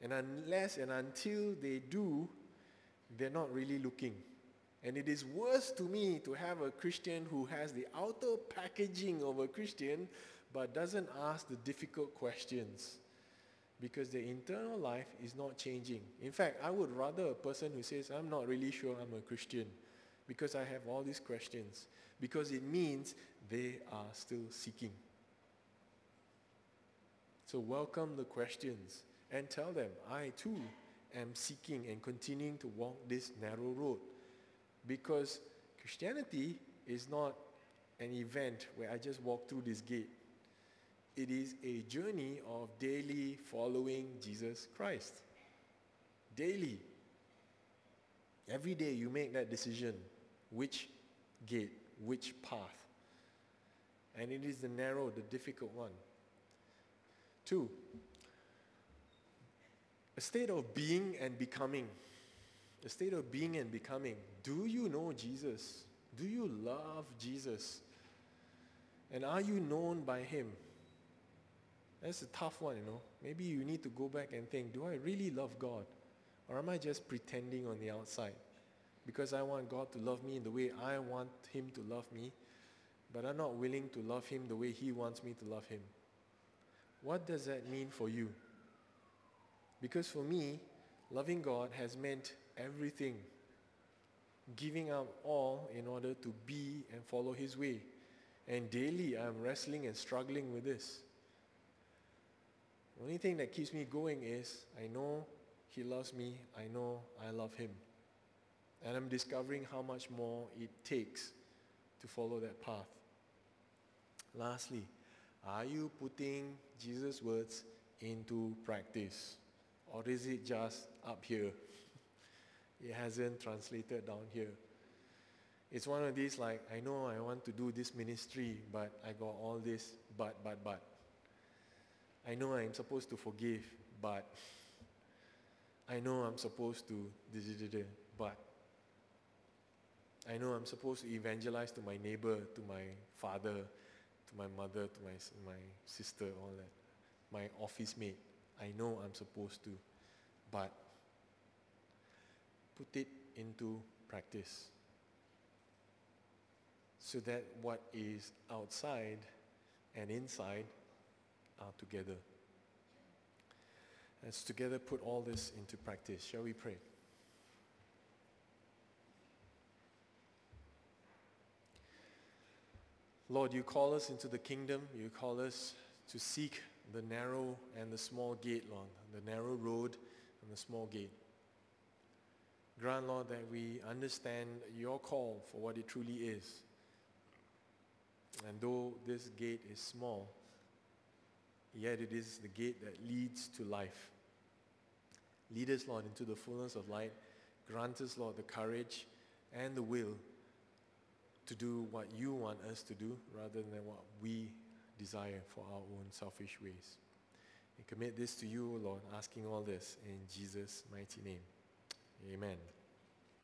And 0.01 0.13
unless 0.13 0.77
and 0.77 0.91
until 0.91 1.55
they 1.59 1.81
do, 1.89 2.29
they're 3.17 3.29
not 3.29 3.51
really 3.53 3.79
looking. 3.79 4.15
And 4.83 4.95
it 4.95 5.09
is 5.09 5.25
worse 5.25 5.71
to 5.71 5.83
me 5.83 6.19
to 6.23 6.33
have 6.33 6.61
a 6.61 6.69
Christian 6.69 7.25
who 7.29 7.45
has 7.45 7.73
the 7.73 7.87
outer 7.95 8.35
packaging 8.55 9.23
of 9.23 9.39
a 9.39 9.47
Christian 9.47 10.07
but 10.53 10.73
doesn't 10.73 11.09
ask 11.19 11.49
the 11.49 11.55
difficult 11.57 12.13
questions 12.15 12.99
because 13.81 14.09
their 14.09 14.23
internal 14.23 14.77
life 14.77 15.07
is 15.23 15.35
not 15.35 15.57
changing. 15.57 16.01
In 16.21 16.31
fact, 16.31 16.57
I 16.63 16.71
would 16.71 16.91
rather 16.91 17.27
a 17.27 17.35
person 17.35 17.71
who 17.75 17.83
says, 17.83 18.09
I'm 18.09 18.29
not 18.29 18.47
really 18.47 18.71
sure 18.71 18.95
I'm 18.99 19.17
a 19.17 19.21
Christian 19.21 19.65
because 20.27 20.55
I 20.55 20.63
have 20.65 20.81
all 20.87 21.03
these 21.03 21.19
questions, 21.19 21.87
because 22.19 22.51
it 22.51 22.63
means 22.63 23.15
they 23.49 23.79
are 23.91 24.07
still 24.11 24.49
seeking. 24.49 24.91
So 27.45 27.59
welcome 27.59 28.15
the 28.17 28.25
questions 28.25 29.03
and 29.31 29.49
tell 29.49 29.71
them, 29.71 29.89
I 30.11 30.33
too 30.35 30.59
am 31.15 31.29
seeking 31.33 31.85
and 31.89 32.01
continuing 32.01 32.57
to 32.57 32.67
walk 32.67 33.07
this 33.07 33.31
narrow 33.41 33.71
road. 33.75 33.99
Because 34.85 35.39
Christianity 35.79 36.59
is 36.87 37.07
not 37.09 37.35
an 37.99 38.13
event 38.13 38.67
where 38.75 38.91
I 38.91 38.97
just 38.97 39.21
walk 39.21 39.47
through 39.47 39.63
this 39.65 39.81
gate. 39.81 40.09
It 41.17 41.31
is 41.31 41.55
a 41.63 41.81
journey 41.89 42.37
of 42.47 42.69
daily 42.77 43.39
following 43.49 44.05
Jesus 44.21 44.67
Christ. 44.77 45.21
Daily. 46.35 46.77
Every 48.47 48.75
day 48.75 48.93
you 48.93 49.09
make 49.09 49.33
that 49.33 49.49
decision 49.49 49.95
which 50.51 50.87
gate, 51.47 51.71
which 52.05 52.39
path. 52.43 52.59
And 54.15 54.31
it 54.31 54.43
is 54.43 54.57
the 54.57 54.67
narrow, 54.67 55.09
the 55.09 55.21
difficult 55.21 55.73
one. 55.73 55.89
Two, 57.45 57.67
a 60.15 60.21
state 60.21 60.51
of 60.51 60.75
being 60.75 61.15
and 61.19 61.35
becoming. 61.37 61.87
A 62.85 62.89
state 62.89 63.13
of 63.13 63.31
being 63.31 63.57
and 63.57 63.71
becoming. 63.71 64.15
Do 64.43 64.65
you 64.65 64.87
know 64.87 65.13
Jesus? 65.13 65.83
Do 66.15 66.25
you 66.25 66.47
love 66.63 67.05
Jesus? 67.19 67.79
And 69.11 69.25
are 69.25 69.41
you 69.41 69.59
known 69.59 70.01
by 70.01 70.19
him? 70.19 70.51
That's 72.01 72.21
a 72.21 72.27
tough 72.27 72.61
one, 72.61 72.77
you 72.77 72.83
know. 72.83 73.01
Maybe 73.23 73.43
you 73.43 73.63
need 73.63 73.83
to 73.83 73.89
go 73.89 74.07
back 74.07 74.29
and 74.33 74.49
think, 74.49 74.73
do 74.73 74.85
I 74.85 74.93
really 75.03 75.31
love 75.31 75.57
God? 75.57 75.85
Or 76.47 76.59
am 76.59 76.69
I 76.69 76.77
just 76.77 77.07
pretending 77.07 77.67
on 77.67 77.79
the 77.79 77.91
outside? 77.91 78.35
Because 79.05 79.33
I 79.33 79.41
want 79.41 79.69
God 79.69 79.91
to 79.93 79.99
love 79.99 80.23
me 80.23 80.37
in 80.37 80.43
the 80.43 80.51
way 80.51 80.71
I 80.83 80.99
want 80.99 81.29
him 81.51 81.69
to 81.75 81.81
love 81.81 82.05
me, 82.13 82.31
but 83.13 83.25
I'm 83.25 83.37
not 83.37 83.55
willing 83.55 83.89
to 83.93 83.99
love 83.99 84.27
him 84.27 84.47
the 84.47 84.55
way 84.55 84.71
he 84.71 84.91
wants 84.91 85.23
me 85.23 85.33
to 85.33 85.45
love 85.45 85.65
him. 85.67 85.79
What 87.01 87.25
does 87.25 87.45
that 87.45 87.69
mean 87.69 87.89
for 87.89 88.09
you? 88.09 88.29
Because 89.81 90.07
for 90.07 90.23
me, 90.23 90.59
loving 91.11 91.41
God 91.41 91.69
has 91.73 91.95
meant 91.95 92.33
everything. 92.57 93.15
Giving 94.55 94.91
up 94.91 95.07
all 95.23 95.69
in 95.77 95.87
order 95.87 96.13
to 96.13 96.33
be 96.45 96.83
and 96.93 97.03
follow 97.03 97.33
his 97.33 97.57
way. 97.57 97.81
And 98.47 98.69
daily 98.69 99.17
I'm 99.17 99.41
wrestling 99.41 99.87
and 99.87 99.95
struggling 99.95 100.53
with 100.53 100.63
this. 100.63 100.99
The 102.97 103.03
only 103.03 103.17
thing 103.17 103.37
that 103.37 103.51
keeps 103.51 103.73
me 103.73 103.85
going 103.89 104.23
is 104.23 104.65
I 104.77 104.87
know 104.87 105.25
he 105.69 105.83
loves 105.83 106.13
me, 106.13 106.39
I 106.57 106.67
know 106.73 107.01
I 107.25 107.31
love 107.31 107.53
him. 107.53 107.69
And 108.83 108.95
I'm 108.95 109.07
discovering 109.07 109.65
how 109.71 109.81
much 109.81 110.09
more 110.09 110.47
it 110.59 110.69
takes 110.83 111.31
to 112.01 112.07
follow 112.07 112.39
that 112.39 112.61
path. 112.61 112.87
Lastly, 114.35 114.83
are 115.45 115.65
you 115.65 115.91
putting 115.99 116.55
Jesus' 116.79 117.21
words 117.21 117.63
into 118.01 118.55
practice? 118.65 119.35
Or 119.87 120.03
is 120.05 120.25
it 120.25 120.45
just 120.45 120.87
up 121.05 121.23
here? 121.23 121.51
It 122.79 122.93
hasn't 122.93 123.39
translated 123.39 124.05
down 124.05 124.27
here. 124.31 124.51
It's 125.71 125.87
one 125.87 126.03
of 126.03 126.13
these 126.13 126.37
like, 126.37 126.61
I 126.71 126.79
know 126.79 127.07
I 127.07 127.19
want 127.19 127.43
to 127.45 127.51
do 127.51 127.71
this 127.71 127.95
ministry, 127.95 128.57
but 128.71 128.91
I 129.03 129.13
got 129.13 129.33
all 129.41 129.59
this, 129.63 129.93
but, 130.15 130.35
but, 130.43 130.63
but. 130.63 130.83
I 132.29 132.35
know 132.35 132.53
I'm 132.53 132.73
supposed 132.73 133.09
to 133.11 133.17
forgive, 133.17 133.63
but 134.01 134.27
I 135.89 136.01
know 136.01 136.23
I'm 136.23 136.37
supposed 136.37 136.87
to, 136.89 137.09
but 138.17 138.35
I 140.29 140.37
know 140.37 140.49
I'm 140.49 140.65
supposed 140.65 141.03
to 141.03 141.09
evangelize 141.09 141.71
to 141.73 141.81
my 141.81 141.97
neighbor, 142.03 142.37
to 142.53 142.61
my 142.67 142.81
father, 143.15 143.53
to 143.53 144.37
my 144.37 144.47
mother, 144.57 144.87
to 144.87 144.99
my, 145.01 145.11
my 145.45 145.57
sister, 145.85 146.25
all 146.41 146.51
that, 146.57 146.69
my 147.31 147.47
office 147.63 147.95
mate. 147.97 148.19
I 148.61 148.73
know 148.77 148.99
I'm 149.05 149.13
supposed 149.13 149.63
to, 149.63 149.69
but 150.51 150.71
put 152.77 152.93
it 152.95 153.07
into 153.37 153.81
practice 154.09 154.65
so 156.99 157.19
that 157.19 157.45
what 157.61 157.81
is 157.93 158.33
outside 158.51 159.19
and 159.95 160.11
inside 160.11 160.65
are 161.59 161.73
together. 161.77 162.15
Let's 164.23 164.43
together 164.43 164.79
put 164.79 165.01
all 165.03 165.21
this 165.21 165.51
into 165.57 165.77
practice. 165.77 166.23
Shall 166.23 166.41
we 166.41 166.53
pray? 166.53 166.77
Lord, 173.29 173.53
you 173.53 173.63
call 173.63 173.93
us 173.93 174.09
into 174.09 174.27
the 174.27 174.37
kingdom. 174.37 174.81
You 174.97 175.09
call 175.09 175.39
us 175.41 175.73
to 176.11 176.19
seek 176.19 176.61
the 176.93 177.01
narrow 177.01 177.57
and 177.79 177.91
the 177.91 177.97
small 177.97 178.35
gate, 178.35 178.63
Lord, 178.71 178.87
the 179.13 179.29
narrow 179.29 179.55
road 179.55 179.97
and 180.41 180.51
the 180.51 180.57
small 180.57 180.85
gate. 180.87 181.11
Grant, 182.79 183.07
Lord, 183.07 183.27
that 183.29 183.51
we 183.51 183.79
understand 183.89 184.47
your 184.77 184.99
call 184.99 185.43
for 185.51 185.59
what 185.59 185.77
it 185.77 185.87
truly 185.87 186.15
is. 186.15 186.61
And 188.47 188.61
though 188.61 188.93
this 189.05 189.29
gate 189.29 189.61
is 189.71 189.79
small, 189.79 190.31
yet 191.73 191.99
it 191.99 192.11
is 192.11 192.39
the 192.39 192.47
gate 192.47 192.83
that 192.83 192.97
leads 193.07 193.47
to 193.49 193.63
life. 193.63 194.09
Lead 195.53 195.69
us, 195.69 195.87
Lord, 195.87 196.05
into 196.05 196.25
the 196.25 196.35
fullness 196.35 196.75
of 196.75 196.89
light. 196.89 197.13
Grant 197.67 198.01
us, 198.01 198.17
Lord, 198.17 198.37
the 198.37 198.43
courage 198.43 199.07
and 199.53 199.75
the 199.75 199.81
will 199.81 200.15
to 201.45 201.55
do 201.55 201.87
what 201.91 202.07
you 202.15 202.33
want 202.33 202.59
us 202.69 202.83
to 202.83 202.93
do 202.93 203.17
rather 203.33 203.61
than 203.61 203.85
what 203.85 204.03
we 204.21 204.51
desire 204.97 205.41
for 205.47 205.63
our 205.71 205.79
own 205.79 206.05
selfish 206.11 206.57
ways. 206.61 206.97
We 207.77 207.85
commit 207.85 208.17
this 208.17 208.35
to 208.35 208.47
you, 208.47 208.79
Lord, 208.83 209.01
asking 209.15 209.45
all 209.45 209.61
this 209.61 209.97
in 210.05 210.17
Jesus' 210.33 210.83
mighty 210.91 211.21
name. 211.21 211.41
Amen. 212.33 212.76